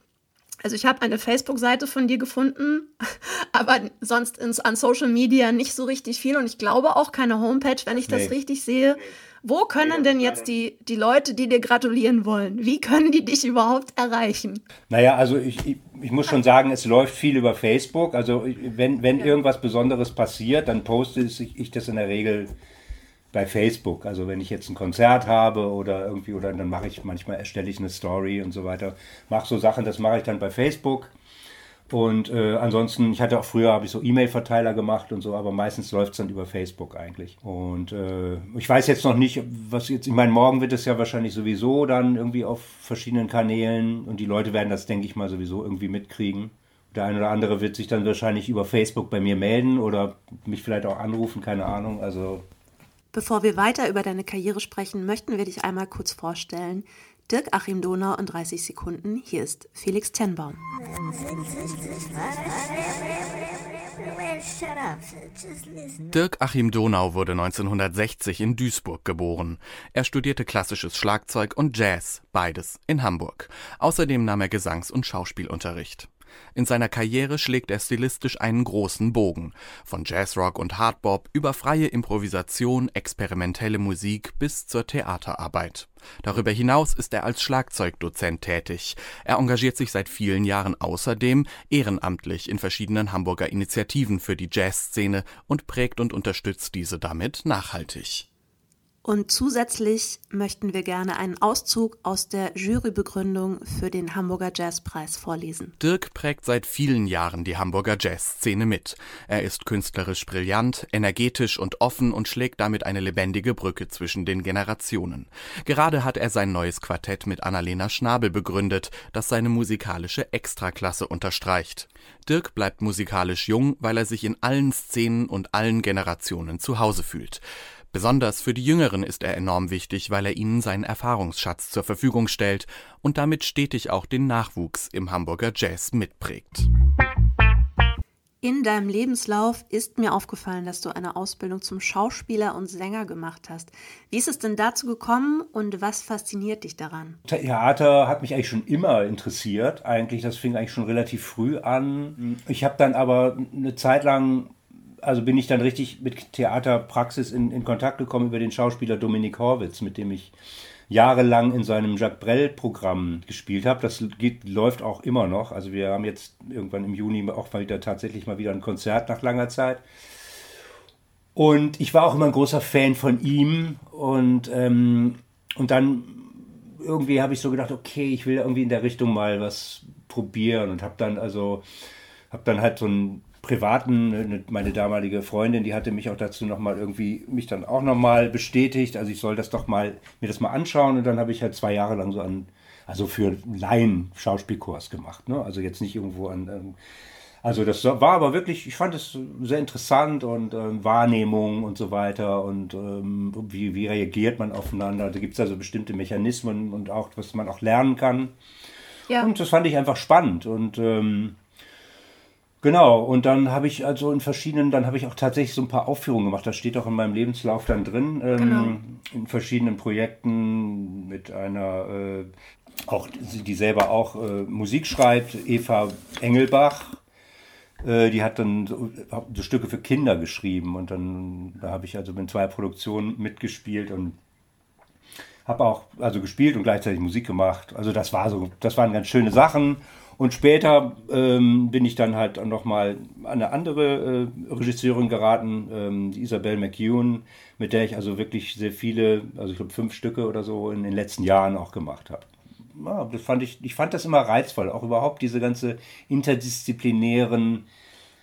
also 0.63 0.75
ich 0.75 0.87
habe 0.87 1.03
eine 1.03 1.19
Facebook-Seite 1.19 1.87
von 1.87 2.09
dir 2.09 2.19
gefunden, 2.19 2.89
aber 3.53 3.81
sonst 4.01 4.39
ins, 4.39 4.61
an 4.61 4.77
Social 4.77 5.09
Media 5.09 5.53
nicht 5.53 5.75
so 5.75 5.85
richtig 5.85 6.19
viel 6.19 6.37
und 6.37 6.47
ich 6.47 6.59
glaube 6.59 6.97
auch 6.97 7.13
keine 7.13 7.41
Homepage, 7.41 7.81
wenn 7.85 7.99
ich 7.99 8.09
das 8.09 8.29
nee. 8.29 8.37
richtig 8.37 8.63
sehe. 8.65 8.97
Wo 9.45 9.61
können 9.67 10.03
denn 10.03 10.19
jetzt 10.19 10.49
die, 10.49 10.79
die 10.81 10.97
Leute, 10.97 11.33
die 11.33 11.49
dir 11.49 11.61
gratulieren 11.61 12.25
wollen, 12.25 12.65
wie 12.65 12.81
können 12.81 13.13
die 13.13 13.25
dich 13.25 13.45
überhaupt 13.45 13.97
erreichen? 13.97 14.61
Naja, 14.89 15.15
also 15.15 15.37
ich, 15.37 15.65
ich, 15.65 15.77
ich 16.03 16.11
muss 16.11 16.27
schon 16.27 16.43
sagen, 16.43 16.73
es 16.73 16.85
läuft 16.85 17.15
viel 17.15 17.37
über 17.37 17.55
Facebook. 17.55 18.15
Also 18.15 18.45
wenn, 18.45 19.03
wenn 19.03 19.21
ja. 19.21 19.27
irgendwas 19.27 19.61
Besonderes 19.61 20.11
passiert, 20.13 20.67
dann 20.67 20.83
poste 20.83 21.21
ich, 21.21 21.57
ich 21.57 21.71
das 21.71 21.87
in 21.87 21.97
der 21.97 22.09
Regel 22.09 22.49
bei 23.33 23.47
Facebook. 23.47 24.07
Also 24.07 24.27
wenn 24.27 24.41
ich 24.41 24.51
jetzt 24.51 24.69
ein 24.69 24.75
Konzert 24.75 25.27
habe 25.27 25.71
oder 25.71 26.07
irgendwie, 26.07 26.33
oder 26.33 26.53
dann 26.53 26.69
mache 26.69 26.87
ich 26.87 27.05
manchmal 27.05 27.39
erstelle 27.39 27.69
ich 27.69 27.79
eine 27.79 27.91
Story 27.91 28.43
und 28.43 28.53
so 28.53 28.65
weiter. 28.65 28.95
Mache 29.29 29.47
so 29.47 29.59
Sachen, 29.59 29.85
das 29.85 29.99
mache 29.99 30.19
ich 30.19 30.23
dann 30.23 30.39
bei 30.39 30.51
Facebook. 30.51 31.09
Und 31.91 32.31
äh, 32.31 32.57
ansonsten, 32.57 33.13
ich 33.13 33.23
hatte 33.23 33.39
auch 33.39 33.45
früher, 33.45 33.73
habe 33.73 33.87
ich 33.87 33.91
so 33.91 34.03
E-Mail-Verteiler 34.03 34.75
gemacht 34.75 35.11
und 35.11 35.23
so, 35.23 35.35
aber 35.35 35.53
meistens 35.53 35.91
läuft 35.91 36.13
es 36.13 36.19
dann 36.19 36.29
über 36.29 36.45
Facebook 36.45 36.97
eigentlich. 36.97 37.39
Und 37.43 37.93
äh, 37.93 38.37
ich 38.59 38.69
weiß 38.69 38.87
jetzt 38.89 39.05
noch 39.05 39.17
nicht, 39.17 39.43
was 39.71 39.89
jetzt, 39.89 40.07
ich 40.07 40.13
meine, 40.13 40.31
morgen 40.31 40.61
wird 40.61 40.75
es 40.75 40.85
ja 40.85 40.99
wahrscheinlich 40.99 41.33
sowieso 41.33 41.87
dann 41.87 42.17
irgendwie 42.17 42.45
auf 42.45 42.61
verschiedenen 42.61 43.27
Kanälen 43.27 44.05
und 44.05 44.21
die 44.21 44.27
Leute 44.27 44.53
werden 44.53 44.69
das, 44.69 44.85
denke 44.85 45.07
ich 45.07 45.17
mal, 45.17 45.31
sowieso 45.31 45.63
irgendwie 45.63 45.89
mitkriegen. 45.89 46.51
Der 46.95 47.05
eine 47.05 47.19
oder 47.19 47.31
andere 47.31 47.63
wird 47.63 47.75
sich 47.77 47.87
dann 47.87 48.05
wahrscheinlich 48.05 48.51
über 48.51 48.67
Facebook 48.67 49.09
bei 49.09 49.21
mir 49.21 49.37
melden 49.37 49.79
oder 49.79 50.17
mich 50.45 50.63
vielleicht 50.63 50.85
auch 50.85 50.99
anrufen, 50.99 51.41
keine 51.41 51.65
Ahnung. 51.65 52.03
Also 52.03 52.43
Bevor 53.13 53.43
wir 53.43 53.57
weiter 53.57 53.89
über 53.89 54.03
deine 54.03 54.25
Karriere 54.25 54.61
sprechen, 54.61 55.07
möchten 55.07 55.37
wir 55.37 55.45
dich 55.45 55.65
einmal 55.65 55.87
kurz 55.87 56.13
vorstellen. 56.13 56.85
Dirk 57.31 57.49
Achim 57.53 57.83
Donau 57.83 58.15
in 58.15 58.27
30 58.27 58.65
Sekunden. 58.65 59.23
Hier 59.25 59.43
ist 59.43 59.69
Felix 59.73 60.13
Tenbaum. 60.13 60.57
Dirk 65.99 66.37
Achim 66.41 66.71
Donau 66.71 67.15
wurde 67.15 67.33
1960 67.33 68.41
in 68.41 68.57
Duisburg 68.57 69.05
geboren. 69.05 69.59
Er 69.93 70.05
studierte 70.05 70.45
klassisches 70.45 70.97
Schlagzeug 70.97 71.55
und 71.57 71.77
Jazz, 71.77 72.23
beides 72.33 72.81
in 72.87 73.03
Hamburg. 73.03 73.49
Außerdem 73.79 74.25
nahm 74.25 74.41
er 74.41 74.49
Gesangs- 74.49 74.91
und 74.91 75.05
Schauspielunterricht. 75.05 76.09
In 76.55 76.67
seiner 76.67 76.89
Karriere 76.89 77.39
schlägt 77.39 77.71
er 77.71 77.79
stilistisch 77.79 78.41
einen 78.41 78.65
großen 78.65 79.13
Bogen. 79.13 79.53
Von 79.85 80.05
Jazzrock 80.05 80.59
und 80.59 80.79
Hardbop 80.79 81.29
über 81.33 81.55
freie 81.55 81.87
Improvisation, 81.87 82.91
experimentelle 82.95 83.79
Musik 83.79 84.39
bis 84.39 84.67
zur 84.67 84.87
Theaterarbeit. 84.87 85.89
Darüber 86.23 86.51
hinaus 86.51 86.95
ist 86.95 87.13
er 87.15 87.25
als 87.25 87.43
Schlagzeugdozent 87.43 88.43
tätig. 88.43 88.97
Er 89.25 89.37
engagiert 89.37 89.77
sich 89.77 89.91
seit 89.91 90.09
vielen 90.09 90.45
Jahren 90.45 90.81
außerdem 90.81 91.47
ehrenamtlich 91.71 92.49
in 92.49 92.59
verschiedenen 92.59 93.13
Hamburger 93.13 93.51
Initiativen 93.51 94.21
für 94.21 94.37
die 94.37 94.49
Jazzszene 94.51 95.25
und 95.47 95.67
prägt 95.67 96.01
und 96.01 96.13
unterstützt 96.13 96.75
diese 96.75 96.99
damit 96.99 97.43
nachhaltig. 97.45 98.29
Und 99.09 99.31
zusätzlich 99.31 100.21
möchten 100.29 100.75
wir 100.75 100.83
gerne 100.83 101.17
einen 101.17 101.41
Auszug 101.41 101.97
aus 102.03 102.29
der 102.29 102.53
Jurybegründung 102.59 103.65
für 103.65 103.91
den 103.91 104.15
Hamburger 104.15 104.53
Jazzpreis 104.55 105.17
vorlesen. 105.17 105.73
Dirk 105.83 106.13
prägt 106.13 106.45
seit 106.45 106.67
vielen 106.67 107.07
Jahren 107.07 107.43
die 107.43 107.57
Hamburger 107.57 107.97
Jazzszene 107.99 108.67
mit. 108.67 108.97
Er 109.27 109.45
ist 109.45 109.65
künstlerisch 109.65 110.27
brillant, 110.27 110.87
energetisch 110.93 111.59
und 111.59 111.81
offen 111.81 112.13
und 112.13 112.29
schlägt 112.29 112.61
damit 112.61 112.85
eine 112.85 113.01
lebendige 113.01 113.55
Brücke 113.55 113.89
zwischen 113.89 114.27
den 114.27 114.43
Generationen. 114.43 115.27
Gerade 115.65 116.05
hat 116.05 116.19
er 116.19 116.29
sein 116.29 116.53
neues 116.53 116.83
Quartett 116.83 117.27
mit 117.27 117.45
Annalena 117.45 117.89
Schnabel 117.89 118.29
begründet, 118.29 118.91
das 119.15 119.31
seine 119.31 119.49
musikalische 119.49 120.35
Extraklasse 120.35 121.09
unterstreicht. 121.09 121.89
Dirk 122.29 122.55
bleibt 122.55 122.83
musikalisch 122.83 123.49
jung, 123.49 123.79
weil 123.81 123.97
er 123.97 124.05
sich 124.05 124.23
in 124.25 124.37
allen 124.43 124.71
Szenen 124.71 125.31
und 125.31 125.55
allen 125.55 125.81
Generationen 125.81 126.59
zu 126.59 126.79
Hause 126.79 127.03
fühlt. 127.03 127.41
Besonders 127.90 128.43
für 128.43 128.52
die 128.52 128.64
Jüngeren 128.64 129.02
ist 129.02 129.23
er 129.23 129.37
enorm 129.37 129.70
wichtig, 129.70 130.11
weil 130.11 130.26
er 130.26 130.37
ihnen 130.37 130.61
seinen 130.61 130.85
Erfahrungsschatz 130.85 131.70
zur 131.70 131.85
Verfügung 131.85 132.29
stellt 132.29 132.67
und 133.00 133.17
damit 133.17 133.44
stetig 133.44 133.88
auch 133.90 134.05
den 134.05 134.26
Nachwuchs 134.26 134.88
im 134.93 135.11
Hamburger 135.11 135.52
Jazz 135.55 135.93
mitprägt. 135.93 136.69
In 138.40 138.62
deinem 138.62 138.88
Lebenslauf 138.88 139.64
ist 139.69 139.99
mir 139.99 140.12
aufgefallen, 140.12 140.64
dass 140.64 140.81
du 140.81 140.94
eine 140.94 141.17
Ausbildung 141.17 141.61
zum 141.61 141.81
Schauspieler 141.81 142.55
und 142.55 142.69
Sänger 142.69 143.05
gemacht 143.05 143.50
hast. 143.50 143.73
Wie 144.11 144.19
ist 144.19 144.29
es 144.29 144.38
denn 144.38 144.55
dazu 144.55 144.87
gekommen 144.87 145.40
und 145.40 145.81
was 145.81 146.02
fasziniert 146.02 146.62
dich 146.62 146.76
daran? 146.76 147.19
Theater 147.26 148.06
hat 148.06 148.23
mich 148.23 148.35
eigentlich 148.35 148.49
schon 148.49 148.64
immer 148.67 149.02
interessiert. 149.02 149.87
Eigentlich, 149.87 150.23
das 150.23 150.37
fing 150.37 150.55
eigentlich 150.55 150.73
schon 150.73 150.85
relativ 150.85 151.25
früh 151.25 151.58
an. 151.58 152.37
Ich 152.46 152.62
habe 152.62 152.76
dann 152.79 152.94
aber 152.94 153.38
eine 153.52 153.75
Zeit 153.75 154.05
lang 154.05 154.50
also 155.03 155.23
bin 155.23 155.37
ich 155.39 155.47
dann 155.47 155.61
richtig 155.61 156.00
mit 156.00 156.33
Theaterpraxis 156.33 157.33
in, 157.33 157.50
in 157.50 157.65
Kontakt 157.65 157.99
gekommen 157.99 158.27
über 158.27 158.39
den 158.39 158.53
Schauspieler 158.53 158.97
Dominik 158.97 159.39
Horwitz, 159.39 159.81
mit 159.81 159.97
dem 159.97 160.11
ich 160.11 160.33
jahrelang 160.89 161.55
in 161.55 161.65
seinem 161.65 161.97
Jacques 161.97 162.21
Brel-Programm 162.21 163.21
gespielt 163.27 163.67
habe. 163.67 163.81
Das 163.83 164.03
geht, 164.19 164.49
läuft 164.49 164.83
auch 164.83 165.03
immer 165.03 165.27
noch. 165.27 165.53
Also 165.53 165.73
wir 165.73 165.91
haben 165.91 166.05
jetzt 166.05 166.37
irgendwann 166.49 166.85
im 166.85 166.95
Juni 166.95 167.29
auch 167.31 167.53
wieder 167.53 167.81
tatsächlich 167.81 168.27
mal 168.27 168.39
wieder 168.39 168.53
ein 168.53 168.61
Konzert 168.61 169.09
nach 169.09 169.23
langer 169.23 169.49
Zeit. 169.49 169.79
Und 171.35 171.81
ich 171.81 171.95
war 171.95 172.05
auch 172.05 172.15
immer 172.15 172.27
ein 172.27 172.33
großer 172.33 172.61
Fan 172.61 172.95
von 172.95 173.21
ihm. 173.21 173.77
Und, 173.93 174.50
ähm, 174.53 175.17
und 175.56 175.71
dann 175.71 176.05
irgendwie 176.81 177.21
habe 177.21 177.35
ich 177.35 177.41
so 177.41 177.50
gedacht, 177.50 177.71
okay, 177.71 178.12
ich 178.12 178.27
will 178.27 178.37
irgendwie 178.37 178.62
in 178.62 178.69
der 178.69 178.83
Richtung 178.83 179.12
mal 179.12 179.41
was 179.41 179.83
probieren 180.09 180.71
und 180.71 180.83
habe 180.83 180.95
dann 180.97 181.19
also 181.19 181.62
habe 182.31 182.43
dann 182.45 182.61
halt 182.61 182.79
so 182.79 182.87
ein 182.87 183.23
privaten, 183.49 184.09
ne, 184.11 184.45
meine 184.49 184.73
damalige 184.73 185.23
Freundin, 185.23 185.65
die 185.65 185.75
hatte 185.75 185.91
mich 185.91 186.11
auch 186.11 186.17
dazu 186.17 186.47
nochmal 186.47 186.79
irgendwie, 186.79 187.25
mich 187.27 187.47
dann 187.47 187.65
auch 187.65 187.83
nochmal 187.83 188.29
bestätigt, 188.29 188.97
also 188.97 189.11
ich 189.11 189.19
soll 189.19 189.35
das 189.37 189.50
doch 189.50 189.67
mal, 189.67 189.97
mir 190.21 190.28
das 190.28 190.38
mal 190.38 190.50
anschauen 190.50 190.99
und 190.99 191.05
dann 191.05 191.19
habe 191.19 191.33
ich 191.33 191.43
halt 191.43 191.55
zwei 191.55 191.73
Jahre 191.73 191.97
lang 191.97 192.12
so 192.12 192.21
an, 192.21 192.47
also 192.87 193.07
für 193.07 193.37
Laien 193.52 194.12
Schauspielkurs 194.14 194.90
gemacht, 194.90 195.28
ne? 195.28 195.43
also 195.43 195.61
jetzt 195.61 195.81
nicht 195.81 195.97
irgendwo 195.97 196.28
an, 196.28 196.49
ähm, 196.49 196.75
also 197.43 197.64
das 197.64 197.83
war 197.85 198.12
aber 198.12 198.35
wirklich, 198.35 198.67
ich 198.67 198.76
fand 198.76 198.95
es 198.95 199.17
sehr 199.40 199.59
interessant 199.59 200.25
und 200.25 200.52
ähm, 200.52 200.85
Wahrnehmung 200.85 201.64
und 201.64 201.78
so 201.78 201.90
weiter 201.90 202.45
und 202.45 202.75
ähm, 202.75 203.33
wie, 203.49 203.75
wie 203.75 203.87
reagiert 203.87 204.38
man 204.38 204.52
aufeinander, 204.52 205.11
da 205.11 205.19
gibt 205.19 205.33
es 205.33 205.40
also 205.40 205.57
bestimmte 205.57 205.95
Mechanismen 205.95 206.75
und 206.75 206.90
auch, 206.90 207.11
was 207.17 207.35
man 207.35 207.49
auch 207.49 207.62
lernen 207.62 207.97
kann. 207.97 208.28
Ja. 209.09 209.25
Und 209.25 209.40
das 209.40 209.49
fand 209.49 209.67
ich 209.67 209.76
einfach 209.76 209.97
spannend 209.97 210.45
und 210.45 210.76
ähm, 210.76 211.37
Genau, 212.61 213.03
und 213.03 213.25
dann 213.25 213.50
habe 213.50 213.69
ich 213.69 213.87
also 213.87 214.11
in 214.11 214.21
verschiedenen, 214.21 214.73
dann 214.73 214.85
habe 214.85 214.97
ich 214.97 215.07
auch 215.07 215.15
tatsächlich 215.15 215.55
so 215.55 215.62
ein 215.62 215.69
paar 215.69 215.87
Aufführungen 215.87 216.27
gemacht. 216.27 216.47
Das 216.47 216.57
steht 216.57 216.77
auch 216.77 216.87
in 216.87 216.93
meinem 216.93 217.15
Lebenslauf 217.15 217.67
dann 217.67 217.85
drin. 217.85 218.21
Ähm, 218.25 218.37
genau. 218.37 218.67
In 219.15 219.27
verschiedenen 219.29 219.77
Projekten 219.77 221.07
mit 221.07 221.31
einer, 221.31 221.88
äh, 221.88 222.25
auch 222.87 223.09
die 223.09 223.55
selber 223.55 223.91
auch 223.91 224.17
äh, 224.17 224.43
Musik 224.43 224.87
schreibt, 224.87 225.37
Eva 225.47 225.88
Engelbach. 226.21 226.97
Äh, 227.87 228.11
die 228.11 228.25
hat 228.25 228.41
dann 228.41 228.67
so, 228.67 228.91
so, 229.35 229.43
Stücke 229.43 229.69
für 229.69 229.79
Kinder 229.79 230.17
geschrieben 230.17 230.75
und 230.75 230.91
dann 230.91 231.55
da 231.61 231.71
habe 231.71 231.85
ich 231.85 231.97
also 231.97 232.12
in 232.12 232.27
zwei 232.27 232.49
Produktionen 232.49 233.15
mitgespielt 233.19 233.93
und 233.93 234.15
habe 235.47 235.65
auch 235.65 235.85
also 235.99 236.21
gespielt 236.21 236.57
und 236.57 236.65
gleichzeitig 236.65 236.99
Musik 236.99 237.27
gemacht. 237.27 237.75
Also 237.77 237.93
das 237.93 238.12
war 238.12 238.31
so, 238.31 238.50
das 238.59 238.77
waren 238.77 238.93
ganz 238.93 239.07
schöne 239.07 239.31
Sachen. 239.31 239.77
Und 240.19 240.35
später 240.35 240.97
ähm, 241.11 241.71
bin 241.71 241.85
ich 241.85 241.95
dann 241.95 242.17
halt 242.17 242.45
nochmal 242.45 242.99
an 243.23 243.41
eine 243.41 243.53
andere 243.53 244.29
äh, 244.51 244.53
Regisseurin 244.53 245.09
geraten, 245.09 245.69
ähm, 245.73 246.11
die 246.11 246.23
Isabel 246.23 246.57
McEwen, 246.57 247.23
mit 247.57 247.73
der 247.73 247.85
ich 247.85 247.95
also 247.95 248.19
wirklich 248.19 248.57
sehr 248.57 248.73
viele, 248.73 249.23
also 249.37 249.53
ich 249.53 249.57
glaube 249.57 249.73
fünf 249.73 249.95
Stücke 249.95 250.27
oder 250.27 250.43
so 250.43 250.73
in 250.73 250.83
den 250.83 250.93
letzten 250.93 251.23
Jahren 251.23 251.57
auch 251.57 251.71
gemacht 251.71 252.11
habe. 252.11 252.23
Ja, 252.85 253.05
das 253.05 253.23
fand 253.23 253.45
ich, 253.45 253.59
ich 253.63 253.77
fand 253.77 253.95
das 253.95 254.05
immer 254.05 254.19
reizvoll, 254.19 254.71
auch 254.71 254.83
überhaupt 254.83 255.23
diese 255.23 255.39
ganze 255.39 255.79
interdisziplinären 256.09 257.67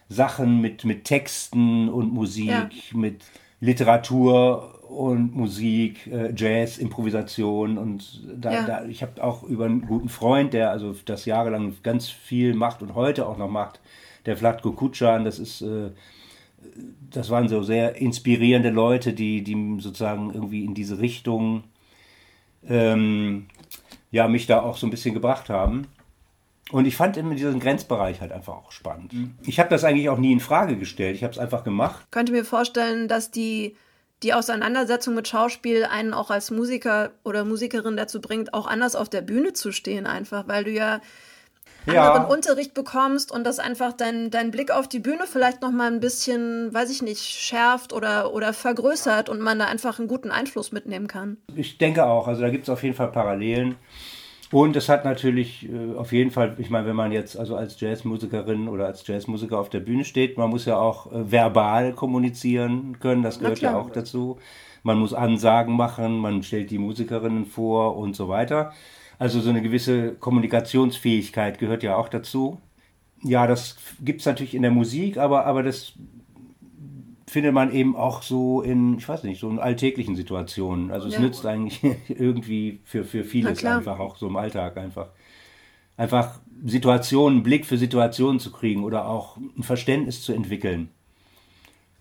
Sachen 0.10 0.60
mit, 0.60 0.84
mit 0.84 1.06
Texten 1.06 1.88
und 1.88 2.14
Musik, 2.14 2.50
ja. 2.50 2.70
mit 2.94 3.24
Literatur 3.62 4.75
und 4.96 5.36
Musik, 5.36 6.08
äh, 6.08 6.34
Jazz, 6.36 6.78
Improvisation 6.78 7.78
und 7.78 8.24
da, 8.36 8.54
ja. 8.54 8.66
da 8.66 8.86
ich 8.86 9.02
habe 9.02 9.24
auch 9.24 9.44
über 9.44 9.66
einen 9.66 9.86
guten 9.86 10.10
Freund, 10.10 10.54
der 10.54 10.72
also 10.72 10.96
das 11.06 11.26
jahrelang 11.26 11.76
ganz 11.84 12.10
viel 12.10 12.54
macht 12.54 12.82
und 12.82 12.96
heute 12.96 13.28
auch 13.28 13.38
noch 13.38 13.50
macht, 13.50 13.82
der 14.26 14.38
Vladko 14.38 14.72
Kutschan, 14.72 15.26
das 15.26 15.38
ist, 15.40 15.62
äh, 15.62 15.92
das 17.12 17.30
waren 17.30 17.48
so 17.48 17.62
sehr 17.62 17.96
inspirierende 17.98 18.70
Leute, 18.70 19.14
die, 19.14 19.44
die 19.44 19.78
sozusagen 19.80 20.34
irgendwie 20.34 20.66
in 20.66 20.74
diese 20.74 21.00
Richtung 21.00 21.64
ähm, 22.68 23.48
ja, 24.12 24.28
mich 24.28 24.48
da 24.48 24.62
auch 24.62 24.78
so 24.78 24.88
ein 24.88 24.92
bisschen 24.92 25.14
gebracht 25.14 25.50
haben. 25.50 25.88
Und 26.72 26.86
ich 26.88 26.96
fand 26.96 27.16
immer 27.18 27.36
diesen 27.36 27.60
Grenzbereich 27.60 28.22
halt 28.22 28.32
einfach 28.32 28.54
auch 28.54 28.72
spannend. 28.72 29.14
Mhm. 29.14 29.36
Ich 29.46 29.60
habe 29.60 29.70
das 29.70 29.84
eigentlich 29.84 30.10
auch 30.10 30.18
nie 30.18 30.32
in 30.32 30.40
Frage 30.40 30.78
gestellt. 30.78 31.16
Ich 31.16 31.24
habe 31.24 31.34
es 31.34 31.38
einfach 31.38 31.64
gemacht. 31.64 32.02
Ich 32.06 32.12
könnte 32.12 32.32
mir 32.32 32.44
vorstellen, 32.44 33.08
dass 33.08 33.30
die, 33.30 33.76
die 34.24 34.34
Auseinandersetzung 34.34 35.14
mit 35.14 35.28
Schauspiel 35.28 35.86
einen 35.86 36.14
auch 36.14 36.32
als 36.32 36.52
Musiker 36.52 37.12
oder 37.24 37.46
Musikerin 37.46 37.98
dazu 37.98 38.22
bringt, 38.22 38.54
auch 38.54 38.68
anders 38.68 38.96
auf 38.96 39.10
der 39.10 39.22
Bühne 39.22 39.54
zu 39.54 39.72
stehen, 39.72 40.08
einfach, 40.08 40.48
weil 40.48 40.64
du 40.64 40.72
ja 40.72 41.02
anderen 41.88 42.24
ja. 42.24 42.28
Unterricht 42.28 42.74
bekommst 42.74 43.32
und 43.32 43.44
das 43.44 43.60
einfach 43.60 43.94
dein, 43.94 44.32
dein 44.32 44.52
Blick 44.52 44.72
auf 44.72 44.88
die 44.88 45.00
Bühne 45.00 45.26
vielleicht 45.28 45.62
noch 45.62 45.72
mal 45.72 45.92
ein 45.92 46.00
bisschen, 46.00 46.74
weiß 46.74 46.90
ich 46.90 47.02
nicht, 47.02 47.22
schärft 47.22 47.94
oder, 47.94 48.34
oder 48.34 48.54
vergrößert 48.54 49.30
und 49.30 49.40
man 49.40 49.60
da 49.60 49.66
einfach 49.66 50.00
einen 50.00 50.08
guten 50.08 50.32
Einfluss 50.32 50.72
mitnehmen 50.72 51.08
kann. 51.08 51.38
Ich 51.56 51.78
denke 51.78 52.06
auch, 52.06 52.28
also 52.28 52.42
da 52.42 52.50
gibt 52.50 52.64
es 52.64 52.70
auf 52.70 52.82
jeden 52.84 52.96
Fall 52.96 53.12
Parallelen. 53.12 53.76
Und 54.52 54.76
es 54.76 54.90
hat 54.90 55.06
natürlich 55.06 55.68
äh, 55.70 55.96
auf 55.96 56.12
jeden 56.12 56.32
Fall, 56.32 56.56
ich 56.60 56.70
meine, 56.70 56.88
wenn 56.88 56.96
man 56.96 57.12
jetzt 57.12 57.38
also 57.38 57.56
als 57.56 57.80
Jazzmusikerin 57.80 58.68
oder 58.68 58.86
als 58.86 59.06
Jazzmusiker 59.06 59.60
auf 59.60 59.70
der 59.70 59.80
Bühne 59.80 60.06
steht, 60.06 60.38
man 60.38 60.50
muss 60.50 60.66
ja 60.66 60.78
auch 60.78 61.12
äh, 61.12 61.32
verbal 61.32 61.94
kommunizieren 61.94 63.00
können, 63.00 63.24
das 63.24 63.40
gehört 63.40 63.60
ja 63.60 63.76
auch 63.76 63.90
dazu. 63.90 64.38
Man 64.84 65.00
muss 65.00 65.16
Ansagen 65.16 65.76
machen, 65.76 66.20
man 66.20 66.44
stellt 66.44 66.70
die 66.70 66.78
Musikerinnen 66.78 67.46
vor 67.46 67.98
und 67.98 68.16
so 68.16 68.30
weiter. 68.30 68.72
Also 69.18 69.40
so 69.40 69.50
eine 69.50 69.62
gewisse 69.62 70.14
Kommunikationsfähigkeit 70.14 71.58
gehört 71.58 71.82
ja 71.82 71.96
auch 71.96 72.10
dazu. 72.10 72.62
Ja, 73.24 73.48
das 73.48 73.78
gibt 74.02 74.20
es 74.20 74.28
natürlich 74.28 74.54
in 74.54 74.62
der 74.62 74.72
Musik, 74.72 75.18
aber, 75.18 75.46
aber 75.46 75.64
das 75.64 75.94
findet 77.28 77.54
man 77.54 77.72
eben 77.74 77.96
auch 77.96 78.22
so 78.22 78.62
in, 78.62 78.98
ich 78.98 79.08
weiß 79.08 79.24
nicht, 79.24 79.40
so 79.40 79.50
in 79.50 79.60
alltäglichen 79.60 80.16
Situationen. 80.16 80.92
Also 80.92 81.08
es 81.08 81.16
ja. 81.16 81.20
nützt 81.22 81.46
eigentlich 81.46 81.82
irgendwie 82.08 82.82
für, 82.84 83.04
für 83.04 83.24
vieles 83.24 83.64
einfach, 83.66 84.00
auch 84.00 84.18
so 84.18 84.28
im 84.28 84.36
Alltag 84.36 84.78
einfach. 84.78 85.08
Einfach 85.98 86.40
Situationen, 86.64 87.42
Blick 87.42 87.66
für 87.66 87.78
Situationen 87.78 88.40
zu 88.40 88.52
kriegen 88.52 88.84
oder 88.84 89.08
auch 89.08 89.38
ein 89.38 89.64
Verständnis 89.64 90.22
zu 90.22 90.34
entwickeln. 90.34 90.90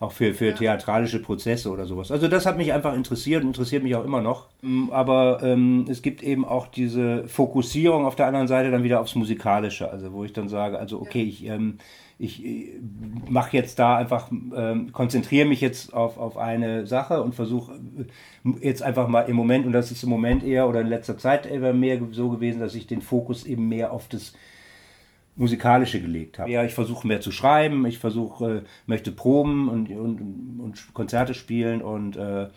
Auch 0.00 0.12
für, 0.12 0.34
für 0.34 0.48
ja. 0.48 0.52
theatralische 0.52 1.20
Prozesse 1.20 1.70
oder 1.70 1.86
sowas. 1.86 2.10
Also 2.10 2.28
das 2.28 2.44
hat 2.44 2.58
mich 2.58 2.72
einfach 2.72 2.94
interessiert 2.94 3.42
und 3.42 3.48
interessiert 3.48 3.84
mich 3.84 3.94
auch 3.94 4.04
immer 4.04 4.20
noch. 4.20 4.48
Mm, 4.60 4.90
aber 4.90 5.40
ähm, 5.42 5.86
es 5.88 6.02
gibt 6.02 6.22
eben 6.22 6.44
auch 6.44 6.66
diese 6.66 7.26
Fokussierung 7.28 8.04
auf 8.04 8.16
der 8.16 8.26
anderen 8.26 8.48
Seite 8.48 8.70
dann 8.70 8.82
wieder 8.82 9.00
aufs 9.00 9.14
Musikalische. 9.14 9.90
Also 9.90 10.12
wo 10.12 10.24
ich 10.24 10.32
dann 10.32 10.48
sage, 10.48 10.78
also 10.78 11.00
okay, 11.00 11.22
ich, 11.22 11.46
ähm, 11.46 11.78
ich 12.18 12.44
äh, 12.44 12.80
mache 13.28 13.56
jetzt 13.56 13.78
da 13.78 13.96
einfach, 13.96 14.30
ähm, 14.30 14.92
konzentriere 14.92 15.46
mich 15.46 15.60
jetzt 15.60 15.92
auf, 15.92 16.16
auf 16.18 16.36
eine 16.36 16.86
Sache 16.86 17.22
und 17.22 17.34
versuche 17.34 17.72
äh, 17.74 18.50
jetzt 18.60 18.82
einfach 18.82 19.08
mal 19.08 19.22
im 19.22 19.36
Moment, 19.36 19.66
und 19.66 19.72
das 19.72 19.90
ist 19.90 20.02
im 20.02 20.10
Moment 20.10 20.44
eher 20.44 20.68
oder 20.68 20.80
in 20.80 20.86
letzter 20.86 21.18
Zeit 21.18 21.46
eher 21.46 21.72
mehr 21.72 22.00
so 22.12 22.30
gewesen, 22.30 22.60
dass 22.60 22.74
ich 22.74 22.86
den 22.86 23.02
Fokus 23.02 23.44
eben 23.44 23.68
mehr 23.68 23.92
auf 23.92 24.08
das 24.08 24.34
Musikalische 25.36 26.00
gelegt 26.00 26.38
habe. 26.38 26.50
Ja, 26.50 26.64
ich 26.64 26.74
versuche 26.74 27.06
mehr 27.06 27.20
zu 27.20 27.32
schreiben, 27.32 27.84
ich 27.86 27.98
versuche, 27.98 28.58
äh, 28.58 28.62
möchte 28.86 29.10
proben 29.10 29.68
und, 29.68 29.90
und, 29.90 30.60
und 30.60 30.94
Konzerte 30.94 31.34
spielen 31.34 31.82
und 31.82 32.16
äh, 32.16 32.48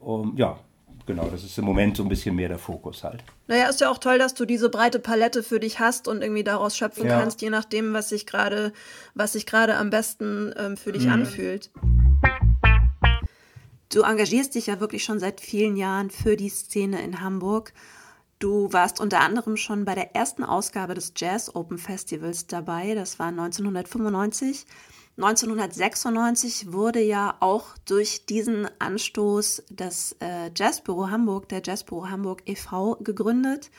um, 0.00 0.36
ja, 0.36 0.58
genau, 1.06 1.28
das 1.30 1.44
ist 1.44 1.58
im 1.58 1.64
Moment 1.64 1.96
so 1.96 2.02
ein 2.02 2.08
bisschen 2.08 2.34
mehr 2.34 2.48
der 2.48 2.58
Fokus 2.58 3.04
halt. 3.04 3.24
Naja, 3.50 3.68
ist 3.68 3.80
ja 3.80 3.90
auch 3.90 3.98
toll, 3.98 4.18
dass 4.18 4.34
du 4.34 4.46
diese 4.46 4.70
breite 4.70 5.00
Palette 5.00 5.42
für 5.42 5.60
dich 5.60 5.80
hast 5.80 6.08
und 6.08 6.22
irgendwie 6.22 6.44
daraus 6.44 6.76
schöpfen 6.76 7.06
ja. 7.06 7.18
kannst, 7.18 7.42
je 7.42 7.50
nachdem, 7.50 7.92
was 7.92 8.08
sich 8.08 8.24
gerade, 8.24 8.72
was 9.14 9.32
sich 9.32 9.44
gerade 9.44 9.76
am 9.76 9.90
besten 9.90 10.54
ähm, 10.56 10.76
für 10.76 10.92
dich 10.92 11.04
mhm. 11.04 11.12
anfühlt. 11.12 11.70
Du 13.92 14.02
engagierst 14.02 14.54
dich 14.54 14.68
ja 14.68 14.78
wirklich 14.78 15.02
schon 15.02 15.18
seit 15.18 15.40
vielen 15.40 15.76
Jahren 15.76 16.10
für 16.10 16.36
die 16.36 16.48
Szene 16.48 17.02
in 17.02 17.20
Hamburg 17.20 17.72
Du 18.40 18.72
warst 18.72 19.00
unter 19.00 19.20
anderem 19.20 19.58
schon 19.58 19.84
bei 19.84 19.94
der 19.94 20.16
ersten 20.16 20.44
Ausgabe 20.44 20.94
des 20.94 21.12
Jazz 21.14 21.54
Open 21.54 21.76
Festivals 21.76 22.46
dabei. 22.46 22.94
Das 22.94 23.18
war 23.18 23.26
1995. 23.26 24.64
1996 25.16 26.72
wurde 26.72 27.00
ja 27.00 27.36
auch 27.40 27.76
durch 27.84 28.26
diesen 28.26 28.68
Anstoß 28.78 29.64
das 29.70 30.16
äh, 30.20 30.50
Jazzbüro 30.56 31.10
Hamburg, 31.10 31.48
der 31.48 31.60
Jazzbüro 31.62 32.08
Hamburg 32.08 32.42
e.V. 32.46 32.96
gegründet. 33.00 33.70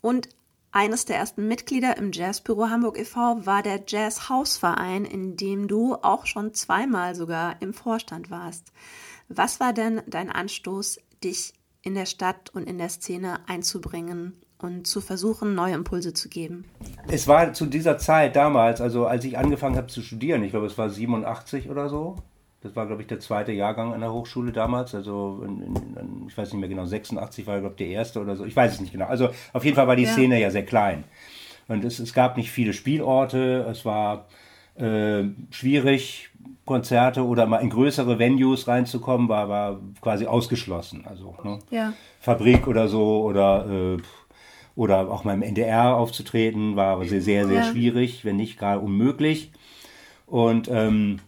Und 0.00 0.28
eines 0.70 1.06
der 1.06 1.16
ersten 1.16 1.48
Mitglieder 1.48 1.96
im 1.96 2.12
Jazzbüro 2.12 2.68
Hamburg 2.68 2.98
e.V. 2.98 3.44
war 3.46 3.62
der 3.62 3.82
Jazz 3.86 4.28
House 4.28 4.58
Verein, 4.58 5.04
in 5.04 5.36
dem 5.36 5.66
du 5.66 5.94
auch 5.94 6.26
schon 6.26 6.54
zweimal 6.54 7.14
sogar 7.14 7.60
im 7.60 7.72
Vorstand 7.74 8.30
warst. 8.30 8.72
Was 9.28 9.60
war 9.60 9.72
denn 9.72 10.02
dein 10.06 10.30
Anstoß, 10.30 11.00
dich 11.24 11.54
in 11.82 11.94
der 11.94 12.06
Stadt 12.06 12.50
und 12.50 12.68
in 12.68 12.78
der 12.78 12.90
Szene 12.90 13.40
einzubringen 13.48 14.40
und 14.60 14.86
zu 14.86 15.00
versuchen, 15.00 15.54
neue 15.54 15.74
Impulse 15.74 16.12
zu 16.12 16.28
geben. 16.28 16.64
Es 17.08 17.28
war 17.28 17.52
zu 17.52 17.66
dieser 17.66 17.98
Zeit 17.98 18.36
damals, 18.36 18.80
also 18.80 19.06
als 19.06 19.24
ich 19.24 19.38
angefangen 19.38 19.76
habe 19.76 19.86
zu 19.86 20.02
studieren, 20.02 20.42
ich 20.42 20.50
glaube 20.50 20.66
es 20.66 20.76
war 20.76 20.90
87 20.90 21.70
oder 21.70 21.88
so, 21.88 22.16
das 22.60 22.74
war, 22.74 22.86
glaube 22.86 23.02
ich, 23.02 23.08
der 23.08 23.20
zweite 23.20 23.52
Jahrgang 23.52 23.94
an 23.94 24.00
der 24.00 24.12
Hochschule 24.12 24.50
damals. 24.50 24.92
Also, 24.92 25.44
in, 25.44 25.60
in, 25.62 26.26
ich 26.26 26.36
weiß 26.36 26.52
nicht 26.52 26.60
mehr 26.60 26.68
genau, 26.68 26.86
86 26.86 27.46
war, 27.46 27.60
glaube 27.60 27.74
ich, 27.74 27.86
der 27.86 27.86
erste 27.86 28.20
oder 28.20 28.34
so. 28.34 28.44
Ich 28.44 28.56
weiß 28.56 28.72
es 28.72 28.80
nicht 28.80 28.90
genau. 28.90 29.06
Also, 29.06 29.28
auf 29.52 29.64
jeden 29.64 29.76
Fall 29.76 29.86
war 29.86 29.94
die 29.94 30.02
ja. 30.02 30.12
Szene 30.12 30.40
ja 30.40 30.50
sehr 30.50 30.64
klein. 30.64 31.04
Und 31.68 31.84
es, 31.84 32.00
es 32.00 32.12
gab 32.12 32.36
nicht 32.36 32.50
viele 32.50 32.72
Spielorte. 32.72 33.64
Es 33.70 33.84
war 33.84 34.26
äh, 34.74 35.24
schwierig, 35.50 36.30
Konzerte 36.64 37.24
oder 37.24 37.46
mal 37.46 37.58
in 37.58 37.70
größere 37.70 38.18
Venues 38.18 38.66
reinzukommen, 38.66 39.28
war, 39.28 39.48
war 39.48 39.80
quasi 40.00 40.26
ausgeschlossen. 40.26 41.04
Also 41.06 41.36
ne? 41.44 41.58
ja. 41.70 41.92
Fabrik 42.20 42.66
oder 42.66 42.88
so 42.88 43.22
oder, 43.22 43.66
äh, 43.66 43.96
oder 44.78 45.10
auch 45.10 45.24
mal 45.24 45.34
im 45.34 45.42
NDR 45.42 45.96
aufzutreten, 45.96 46.76
war 46.76 47.04
sehr, 47.04 47.20
sehr, 47.20 47.48
sehr 47.48 47.56
ja. 47.56 47.64
schwierig, 47.64 48.24
wenn 48.24 48.36
nicht 48.36 48.60
gar 48.60 48.80
unmöglich. 48.80 49.50
Und 50.26 50.68
ähm, 50.70 51.18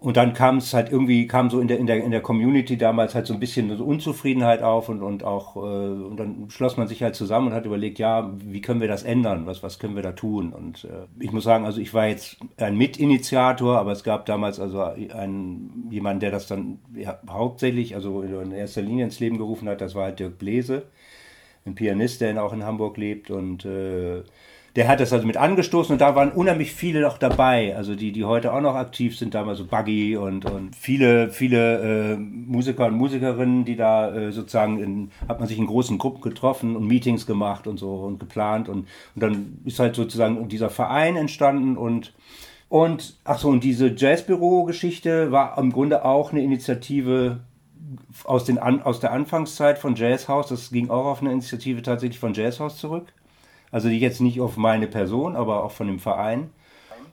und 0.00 0.16
dann 0.16 0.32
kam 0.32 0.58
es 0.58 0.74
halt 0.74 0.92
irgendwie, 0.92 1.26
kam 1.26 1.50
so 1.50 1.58
in 1.58 1.66
der, 1.66 1.78
in 1.78 1.88
der, 1.88 2.04
in 2.04 2.12
der 2.12 2.20
Community 2.20 2.78
damals 2.78 3.16
halt 3.16 3.26
so 3.26 3.34
ein 3.34 3.40
bisschen 3.40 3.76
so 3.76 3.84
Unzufriedenheit 3.84 4.62
auf 4.62 4.88
und, 4.88 5.02
und 5.02 5.24
auch, 5.24 5.56
äh, 5.56 5.58
und 5.58 6.16
dann 6.16 6.50
schloss 6.50 6.76
man 6.76 6.86
sich 6.86 7.02
halt 7.02 7.16
zusammen 7.16 7.48
und 7.48 7.52
hat 7.52 7.66
überlegt, 7.66 7.98
ja, 7.98 8.32
wie 8.36 8.60
können 8.60 8.80
wir 8.80 8.86
das 8.86 9.02
ändern? 9.02 9.46
Was, 9.46 9.64
was 9.64 9.80
können 9.80 9.96
wir 9.96 10.04
da 10.04 10.12
tun? 10.12 10.52
Und 10.52 10.84
äh, 10.84 11.06
ich 11.18 11.32
muss 11.32 11.42
sagen, 11.42 11.64
also 11.66 11.80
ich 11.80 11.94
war 11.94 12.06
jetzt 12.06 12.36
ein 12.58 12.76
Mitinitiator, 12.76 13.76
aber 13.76 13.90
es 13.90 14.04
gab 14.04 14.24
damals 14.26 14.60
also 14.60 14.82
einen, 14.82 15.88
jemand, 15.90 16.22
der 16.22 16.30
das 16.30 16.46
dann 16.46 16.78
ja, 16.94 17.18
hauptsächlich, 17.28 17.96
also 17.96 18.22
in 18.22 18.52
erster 18.52 18.82
Linie 18.82 19.04
ins 19.04 19.18
Leben 19.18 19.36
gerufen 19.36 19.68
hat, 19.68 19.80
das 19.80 19.96
war 19.96 20.04
halt 20.04 20.20
Dirk 20.20 20.38
Blese, 20.38 20.84
ein 21.68 21.74
Pianist, 21.74 22.20
der 22.20 22.42
auch 22.42 22.52
in 22.52 22.64
Hamburg 22.64 22.96
lebt 22.96 23.30
und 23.30 23.64
äh, 23.64 24.22
der 24.76 24.86
hat 24.86 25.00
das 25.00 25.12
also 25.12 25.26
mit 25.26 25.36
angestoßen 25.36 25.92
und 25.92 26.00
da 26.00 26.14
waren 26.14 26.30
unheimlich 26.30 26.72
viele 26.72 27.00
noch 27.00 27.18
dabei, 27.18 27.74
also 27.76 27.96
die, 27.96 28.12
die 28.12 28.24
heute 28.24 28.52
auch 28.52 28.60
noch 28.60 28.76
aktiv 28.76 29.18
sind, 29.18 29.34
damals 29.34 29.58
so 29.58 29.64
Buggy 29.64 30.16
und, 30.16 30.44
und 30.44 30.76
viele, 30.76 31.30
viele 31.30 32.12
äh, 32.12 32.16
Musiker 32.16 32.86
und 32.86 32.94
Musikerinnen, 32.94 33.64
die 33.64 33.74
da 33.74 34.14
äh, 34.14 34.30
sozusagen, 34.30 34.78
in, 34.78 35.10
hat 35.26 35.40
man 35.40 35.48
sich 35.48 35.58
in 35.58 35.66
großen 35.66 35.98
Gruppen 35.98 36.20
getroffen 36.20 36.76
und 36.76 36.86
Meetings 36.86 37.26
gemacht 37.26 37.66
und 37.66 37.78
so 37.78 37.92
und 37.94 38.20
geplant 38.20 38.68
und, 38.68 38.86
und 39.14 39.22
dann 39.22 39.58
ist 39.64 39.80
halt 39.80 39.96
sozusagen 39.96 40.48
dieser 40.48 40.70
Verein 40.70 41.16
entstanden 41.16 41.76
und 41.76 42.12
und 42.70 43.16
ach 43.24 43.38
so, 43.38 43.48
und 43.48 43.64
diese 43.64 43.94
Jazzbüro-Geschichte 43.96 45.32
war 45.32 45.56
im 45.56 45.72
Grunde 45.72 46.04
auch 46.04 46.32
eine 46.32 46.42
Initiative 46.42 47.40
aus, 48.24 48.44
den, 48.44 48.58
aus 48.58 49.00
der 49.00 49.12
Anfangszeit 49.12 49.78
von 49.78 49.94
Jazzhaus. 49.94 50.48
Das 50.48 50.70
ging 50.70 50.90
auch 50.90 51.06
auf 51.06 51.20
eine 51.20 51.32
Initiative 51.32 51.82
tatsächlich 51.82 52.18
von 52.18 52.34
Jazzhaus 52.34 52.78
zurück. 52.78 53.12
Also 53.70 53.88
jetzt 53.88 54.20
nicht 54.20 54.40
auf 54.40 54.56
meine 54.56 54.86
Person, 54.86 55.36
aber 55.36 55.64
auch 55.64 55.72
von 55.72 55.86
dem 55.86 55.98
Verein. 55.98 56.50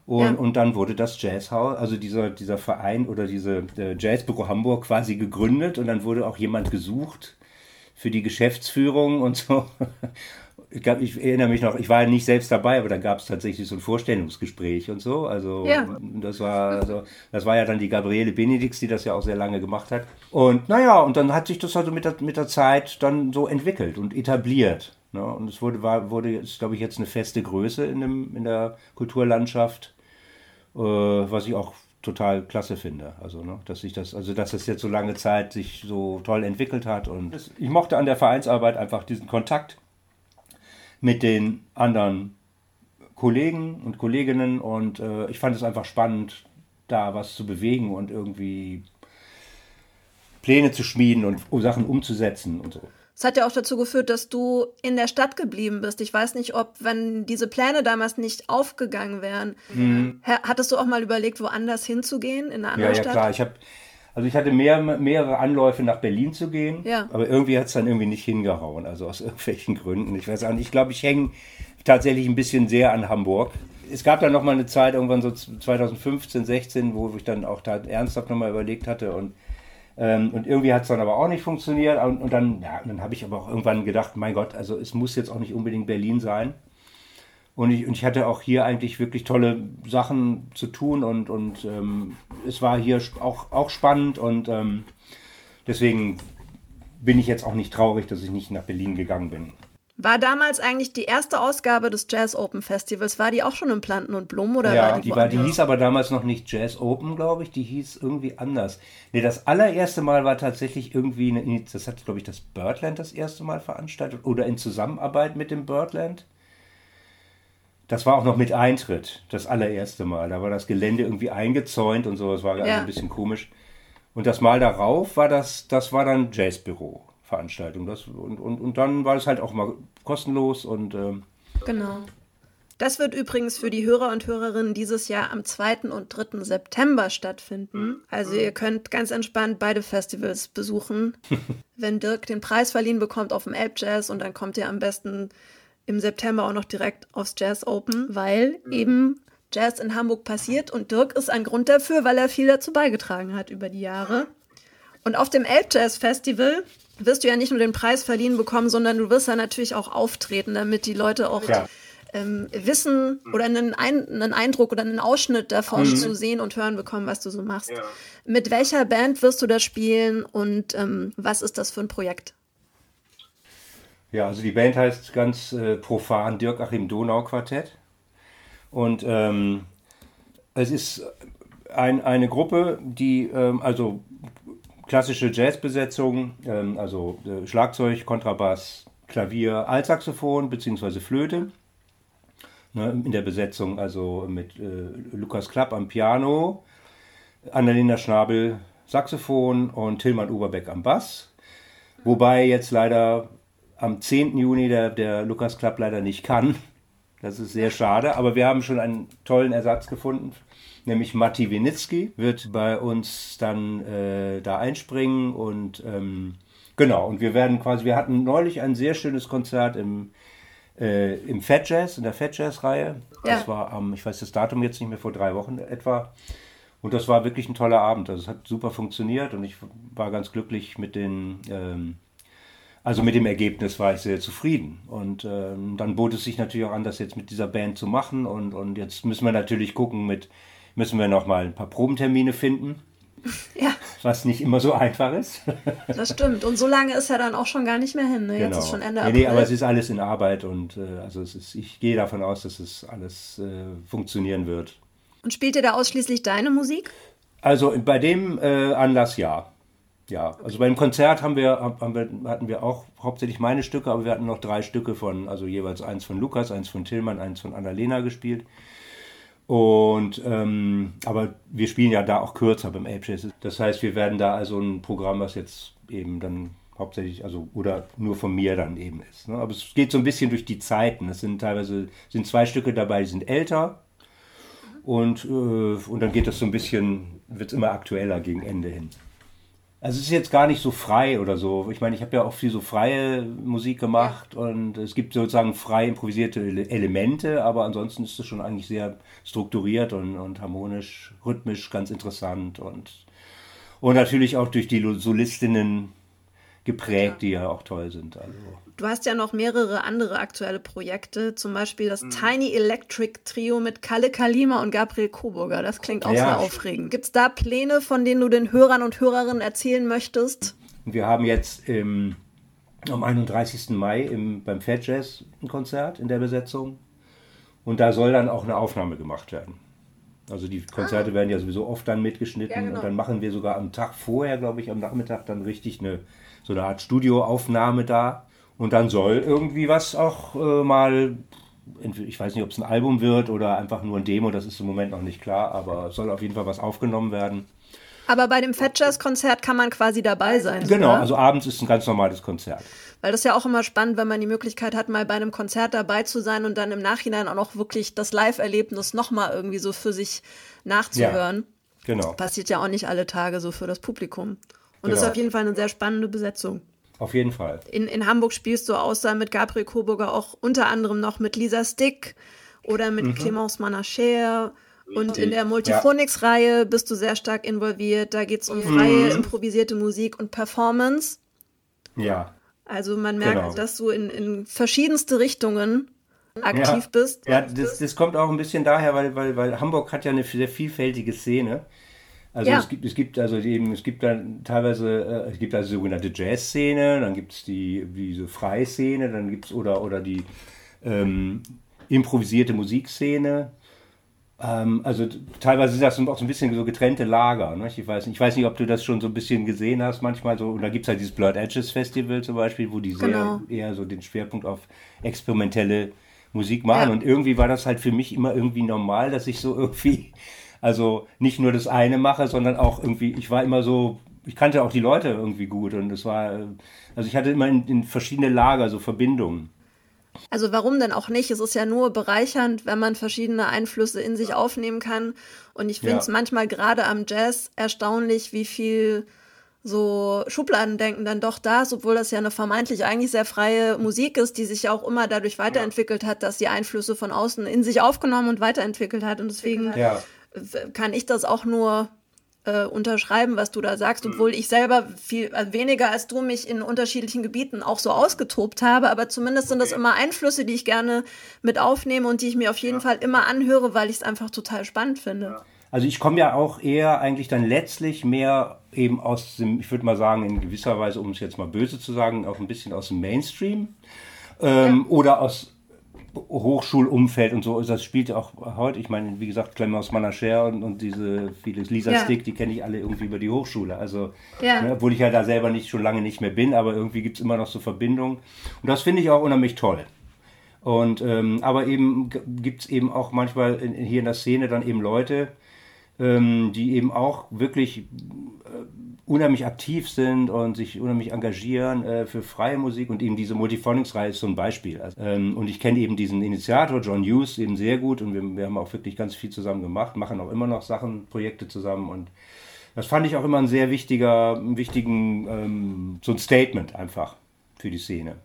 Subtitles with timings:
[0.05, 0.31] Und, ja.
[0.33, 3.63] und dann wurde das Jazzhaus, also dieser, dieser Verein oder diese
[3.97, 7.35] Jazzbüro Hamburg quasi gegründet und dann wurde auch jemand gesucht
[7.95, 9.65] für die Geschäftsführung und so.
[10.75, 13.27] Ich, glaub, ich erinnere mich noch, ich war nicht selbst dabei, aber da gab es
[13.27, 15.25] tatsächlich so ein Vorstellungsgespräch und so.
[15.25, 15.87] Also ja.
[16.01, 19.37] das war also, das war ja dann die Gabriele Benedix, die das ja auch sehr
[19.37, 20.05] lange gemacht hat.
[20.31, 23.47] Und naja, und dann hat sich das also mit der, mit der Zeit dann so
[23.47, 24.97] entwickelt und etabliert.
[25.13, 25.23] Ne?
[25.23, 28.77] Und es wurde, war, wurde glaube ich, jetzt eine feste Größe in, dem, in der
[28.95, 29.95] Kulturlandschaft,
[30.75, 33.13] äh, was ich auch total klasse finde.
[33.21, 36.43] Also, ne, dass sich das, also dass es jetzt so lange Zeit sich so toll
[36.43, 37.07] entwickelt hat.
[37.07, 39.77] Und ich mochte an der Vereinsarbeit einfach diesen Kontakt
[41.01, 42.35] mit den anderen
[43.15, 46.43] Kollegen und Kolleginnen und äh, ich fand es einfach spannend,
[46.87, 48.83] da was zu bewegen und irgendwie
[50.41, 52.81] Pläne zu schmieden und Sachen umzusetzen und so.
[53.17, 56.01] Es hat ja auch dazu geführt, dass du in der Stadt geblieben bist.
[56.01, 60.21] Ich weiß nicht, ob, wenn diese Pläne damals nicht aufgegangen wären, mhm.
[60.23, 63.05] hattest du auch mal überlegt, woanders hinzugehen, in eine andere ja, Stadt?
[63.05, 63.29] Ja, klar.
[63.29, 63.53] Ich habe
[64.15, 67.09] also ich hatte mehr, mehrere Anläufe nach Berlin zu gehen, ja.
[67.11, 70.15] aber irgendwie hat es dann irgendwie nicht hingehauen, also aus irgendwelchen Gründen.
[70.15, 71.31] Ich weiß auch nicht, ich glaube, ich hänge
[71.83, 73.51] tatsächlich ein bisschen sehr an Hamburg.
[73.91, 77.75] Es gab dann nochmal eine Zeit, irgendwann so 2015, 16, wo ich dann auch da
[77.77, 79.33] ernsthaft nochmal überlegt hatte und
[79.97, 82.03] ähm, und irgendwie hat es dann aber auch nicht funktioniert.
[82.03, 84.93] Und, und dann, ja, dann habe ich aber auch irgendwann gedacht, mein Gott, also es
[84.93, 86.53] muss jetzt auch nicht unbedingt Berlin sein.
[87.55, 91.63] Und ich, und ich hatte auch hier eigentlich wirklich tolle Sachen zu tun und, und
[91.63, 94.83] ähm, es war hier auch, auch spannend und ähm,
[95.65, 96.17] deswegen
[96.99, 99.53] bin ich jetzt auch nicht traurig, dass ich nicht nach Berlin gegangen bin.
[99.97, 103.79] War damals eigentlich die erste Ausgabe des Jazz Open Festivals, war die auch schon in
[103.79, 106.51] Planten und Blumen oder ja, war die, die, war, die hieß aber damals noch nicht
[106.51, 108.79] Jazz Open, glaube ich, die hieß irgendwie anders.
[109.13, 113.13] Nee, das allererste Mal war tatsächlich irgendwie, eine, das hat glaube ich das Birdland das
[113.13, 116.25] erste Mal veranstaltet oder in Zusammenarbeit mit dem Birdland.
[117.87, 120.29] Das war auch noch mit Eintritt, das allererste Mal.
[120.29, 122.79] Da war das Gelände irgendwie eingezäunt und so, das war ja.
[122.79, 123.49] ein bisschen komisch.
[124.13, 127.05] Und das Mal darauf war das, das war dann Jazzbüro.
[127.25, 127.85] Veranstaltung.
[127.85, 129.73] Das, und, und, und dann war es halt auch mal
[130.03, 130.93] kostenlos und.
[130.93, 131.23] Ähm
[131.65, 131.99] genau.
[132.77, 135.89] Das wird übrigens für die Hörer und Hörerinnen dieses Jahr am 2.
[135.89, 136.43] und 3.
[136.43, 138.01] September stattfinden.
[138.09, 141.15] Also ihr könnt ganz entspannt beide Festivals besuchen.
[141.77, 144.79] Wenn Dirk den Preis verliehen bekommt auf dem Elb Jazz und dann kommt ihr am
[144.79, 145.29] besten
[145.85, 149.21] im September auch noch direkt aufs Jazz Open, weil eben
[149.53, 153.35] Jazz in Hamburg passiert und Dirk ist ein Grund dafür, weil er viel dazu beigetragen
[153.35, 154.27] hat über die Jahre.
[155.03, 156.63] Und auf dem Elb Jazz Festival
[156.97, 159.91] wirst du ja nicht nur den Preis verliehen bekommen, sondern du wirst ja natürlich auch
[159.91, 161.67] auftreten, damit die Leute auch ja.
[162.13, 165.95] ähm, wissen oder einen, Ein einen, Eindruck oder einen Ausschnitt davon mhm.
[165.95, 167.69] zu sehen und hören bekommen, was du so machst.
[167.69, 167.83] Ja.
[168.25, 172.33] Mit welcher Band wirst du da spielen und ähm, was ist das für ein Projekt?
[174.15, 177.77] Ja, also die Band heißt ganz äh, profan Dirk Achim Donau Quartett.
[178.71, 179.65] Und ähm,
[180.53, 181.05] es ist
[181.73, 183.99] ein, eine Gruppe, die ähm, also
[184.87, 191.01] klassische Jazzbesetzung, ähm, also äh, Schlagzeug, Kontrabass, Klavier, Altsaxophon bzw.
[191.01, 191.51] Flöte.
[192.71, 196.63] Ne, in der Besetzung also mit äh, Lukas Klapp am Piano,
[197.51, 201.33] Annalena Schnabel Saxophon und Tilman Uberbeck am Bass.
[202.05, 203.29] Wobei jetzt leider
[203.77, 204.37] am 10.
[204.37, 206.55] Juni der, der Lukas Klapp leider nicht kann.
[207.21, 210.33] Das ist sehr schade, aber wir haben schon einen tollen Ersatz gefunden
[210.85, 216.35] nämlich Matti Winitzki wird bei uns dann äh, da einspringen und ähm,
[216.75, 220.11] genau, und wir werden quasi, wir hatten neulich ein sehr schönes Konzert im,
[220.79, 223.01] äh, im Fat Jazz, in der Fat Jazz-Reihe.
[223.25, 223.35] Ja.
[223.35, 226.13] Das war am, ich weiß das Datum jetzt nicht mehr, vor drei Wochen etwa.
[226.81, 228.09] Und das war wirklich ein toller Abend.
[228.11, 229.55] Also es hat super funktioniert und ich
[229.95, 231.97] war ganz glücklich mit den, ähm,
[232.85, 234.79] also mit dem Ergebnis war ich sehr zufrieden.
[234.87, 237.87] Und ähm, dann bot es sich natürlich auch an, das jetzt mit dieser Band zu
[237.87, 238.25] machen.
[238.25, 240.29] Und, und jetzt müssen wir natürlich gucken mit
[240.75, 242.79] müssen wir noch mal ein paar Probentermine finden.
[243.59, 243.71] Ja.
[244.03, 245.41] Was nicht immer so einfach ist.
[245.87, 246.43] Das stimmt.
[246.43, 248.27] Und so lange ist er dann auch schon gar nicht mehr hin.
[248.27, 248.37] Ne?
[248.37, 248.59] Jetzt genau.
[248.59, 251.33] ist schon Ende nee, nee, aber es ist alles in Arbeit und äh, also es
[251.33, 254.77] ist, ich gehe davon aus, dass es alles äh, funktionieren wird.
[255.23, 256.91] Und spielt ihr da ausschließlich deine Musik?
[257.41, 259.51] Also bei dem äh, Anlass ja.
[260.09, 260.43] Ja, okay.
[260.43, 264.11] also beim Konzert haben wir, haben wir, hatten wir auch hauptsächlich meine Stücke, aber wir
[264.11, 267.53] hatten noch drei Stücke von, also jeweils eins von Lukas, eins von Tillmann, eins von
[267.53, 268.45] Annalena gespielt.
[269.47, 273.27] Und ähm, aber wir spielen ja da auch kürzer beim Ape Jazz.
[273.41, 277.87] Das heißt, wir werden da also ein Programm, was jetzt eben dann hauptsächlich, also oder
[277.97, 279.27] nur von mir dann eben ist.
[279.27, 279.35] Ne?
[279.35, 281.09] Aber es geht so ein bisschen durch die Zeiten.
[281.09, 283.81] Es sind teilweise sind zwei Stücke dabei, die sind älter.
[284.83, 288.69] Und, äh, und dann geht das so ein bisschen, wird es immer aktueller gegen Ende
[288.69, 288.89] hin.
[289.81, 291.69] Also es ist jetzt gar nicht so frei oder so.
[291.69, 295.53] Ich meine, ich habe ja auch viel so freie Musik gemacht und es gibt sozusagen
[295.53, 301.69] frei improvisierte Elemente, aber ansonsten ist es schon eigentlich sehr strukturiert und, und harmonisch, rhythmisch,
[301.69, 303.05] ganz interessant und,
[303.79, 305.93] und natürlich auch durch die Solistinnen
[306.65, 308.17] geprägt, die ja auch toll sind.
[308.17, 308.33] Also.
[308.75, 312.09] Du hast ja noch mehrere andere aktuelle Projekte, zum Beispiel das mhm.
[312.09, 315.61] Tiny Electric Trio mit Kalle Kalima und Gabriel Coburger.
[315.61, 316.25] Das klingt auch ja.
[316.25, 316.91] sehr aufregend.
[316.91, 320.57] Gibt es da Pläne, von denen du den Hörern und Hörerinnen erzählen möchtest?
[320.83, 322.15] Wir haben jetzt im,
[322.89, 323.69] am 31.
[323.69, 326.79] Mai im, beim Fat Jazz ein Konzert in der Besetzung
[327.63, 329.59] und da soll dann auch eine Aufnahme gemacht werden.
[330.31, 331.13] Also die Konzerte ah.
[331.13, 332.79] werden ja sowieso oft dann mitgeschnitten ja, genau.
[332.79, 335.99] und dann machen wir sogar am Tag vorher, glaube ich, am Nachmittag dann richtig eine
[336.45, 338.27] so eine Art Studioaufnahme da.
[338.57, 341.17] Und dann soll irgendwie was auch äh, mal
[342.05, 344.59] ich weiß nicht, ob es ein Album wird oder einfach nur ein Demo, das ist
[344.59, 347.47] im Moment noch nicht klar, aber es soll auf jeden Fall was aufgenommen werden.
[348.07, 350.67] Aber bei dem Fat Jazz Konzert kann man quasi dabei sein.
[350.67, 350.99] Genau, oder?
[350.99, 352.63] also abends ist ein ganz normales Konzert.
[353.01, 355.31] Weil das ist ja auch immer spannend, wenn man die Möglichkeit hat, mal bei einem
[355.31, 359.57] Konzert dabei zu sein und dann im Nachhinein auch noch wirklich das Live-Erlebnis nochmal irgendwie
[359.57, 360.21] so für sich
[360.63, 361.45] nachzuhören.
[361.87, 362.13] Ja, genau.
[362.13, 364.37] Passiert ja auch nicht alle Tage so für das Publikum.
[364.81, 364.95] Und genau.
[364.95, 366.61] das ist auf jeden Fall eine sehr spannende Besetzung.
[366.97, 367.59] Auf jeden Fall.
[367.71, 371.63] In, in Hamburg spielst du außer mit Gabriel Coburger auch unter anderem noch mit Lisa
[371.65, 372.15] Stick
[372.63, 373.13] oder mit mhm.
[373.13, 374.53] Clémence Manacher.
[374.93, 376.63] Und in der Multiphonics-Reihe ja.
[376.63, 378.13] bist du sehr stark involviert.
[378.13, 379.11] Da geht es um freie, mhm.
[379.11, 381.17] improvisierte Musik und Performance.
[381.95, 382.35] Ja.
[382.65, 383.53] Also man merkt, genau.
[383.53, 385.91] dass du in, in verschiedenste Richtungen
[386.41, 386.89] aktiv ja.
[386.91, 387.27] bist.
[387.27, 390.23] Ja, das, das kommt auch ein bisschen daher, weil, weil, weil Hamburg hat ja eine
[390.23, 391.65] sehr vielfältige Szene.
[392.35, 392.59] Also ja.
[392.59, 396.11] es gibt, es gibt also eben, es gibt dann teilweise, äh, es gibt also sogenannte
[396.13, 400.21] Jazz-Szene, dann gibt es die, diese Freiszene, dann gibt es oder, oder die
[400.83, 401.41] ähm,
[401.87, 403.51] improvisierte Musikszene.
[404.37, 405.07] Ähm, also
[405.39, 407.55] teilweise sind das auch so ein bisschen so getrennte Lager.
[407.55, 407.67] Ne?
[407.67, 410.01] Ich, weiß nicht, ich weiß nicht, ob du das schon so ein bisschen gesehen hast
[410.01, 410.37] manchmal.
[410.37, 413.07] So, und da gibt es halt dieses Blood Edges Festival zum Beispiel, wo die sehr
[413.07, 413.41] genau.
[413.47, 414.67] eher so den Schwerpunkt auf
[415.03, 415.93] experimentelle
[416.33, 416.89] Musik machen.
[416.89, 416.93] Ja.
[416.93, 420.11] Und irgendwie war das halt für mich immer irgendwie normal, dass ich so irgendwie
[420.65, 424.63] also nicht nur das eine mache, sondern auch irgendwie, ich war immer so, ich kannte
[424.63, 426.47] auch die Leute irgendwie gut und es war,
[426.95, 429.51] also ich hatte immer in, in verschiedene Lager so Verbindungen.
[430.31, 431.29] Also warum denn auch nicht?
[431.29, 435.13] Es ist ja nur bereichernd, wenn man verschiedene Einflüsse in sich aufnehmen kann.
[435.53, 436.13] Und ich finde es ja.
[436.13, 439.05] manchmal gerade am Jazz erstaunlich, wie viel
[439.63, 444.17] so Schubladendenken dann doch da ist, obwohl das ja eine vermeintlich eigentlich sehr freie Musik
[444.17, 447.63] ist, die sich ja auch immer dadurch weiterentwickelt hat, dass die Einflüsse von außen in
[447.63, 449.21] sich aufgenommen und weiterentwickelt hat.
[449.21, 450.01] Und deswegen ja
[450.73, 451.89] kann ich das auch nur
[452.45, 456.47] äh, unterschreiben, was du da sagst, obwohl ich selber viel äh, weniger als du mich
[456.47, 460.65] in unterschiedlichen Gebieten auch so ausgetobt habe, aber zumindest sind das immer Einflüsse, die ich
[460.65, 461.03] gerne
[461.41, 462.81] mit aufnehme und die ich mir auf jeden ja.
[462.81, 465.25] Fall immer anhöre, weil ich es einfach total spannend finde.
[465.25, 465.41] Ja.
[465.71, 469.83] Also ich komme ja auch eher eigentlich dann letztlich mehr eben aus dem, ich würde
[469.83, 472.71] mal sagen, in gewisser Weise, um es jetzt mal böse zu sagen, auch ein bisschen
[472.71, 473.69] aus dem Mainstream
[474.39, 474.89] ähm, ja.
[474.89, 475.54] oder aus
[476.15, 478.79] Hochschulumfeld und so, das spielt auch heute.
[478.79, 481.99] Ich meine, wie gesagt, Clemens Manacher und, und diese viele Lisa ja.
[481.99, 483.77] Stick, die kenne ich alle irgendwie über die Hochschule.
[483.77, 484.61] Also, ja.
[484.61, 487.17] ne, obwohl ich ja da selber nicht schon lange nicht mehr bin, aber irgendwie gibt
[487.17, 488.17] es immer noch so Verbindungen.
[488.61, 489.85] Und das finde ich auch unheimlich toll.
[490.61, 494.67] Und ähm, aber eben gibt es eben auch manchmal in, hier in der Szene dann
[494.67, 495.27] eben Leute,
[495.99, 497.83] ähm, die eben auch wirklich äh,
[499.05, 504.09] unheimlich aktiv sind und sich unheimlich engagieren äh, für freie Musik und eben diese Multiphonics-Reihe
[504.09, 504.81] ist so ein Beispiel.
[504.81, 508.21] Also, ähm, und ich kenne eben diesen Initiator, John Hughes, eben sehr gut und wir,
[508.21, 511.89] wir, haben auch wirklich ganz viel zusammen gemacht, machen auch immer noch Sachen, Projekte zusammen
[511.89, 512.07] und
[512.73, 517.15] das fand ich auch immer ein sehr wichtiger, wichtigen, ähm, so ein Statement einfach
[517.57, 518.15] für die Szene.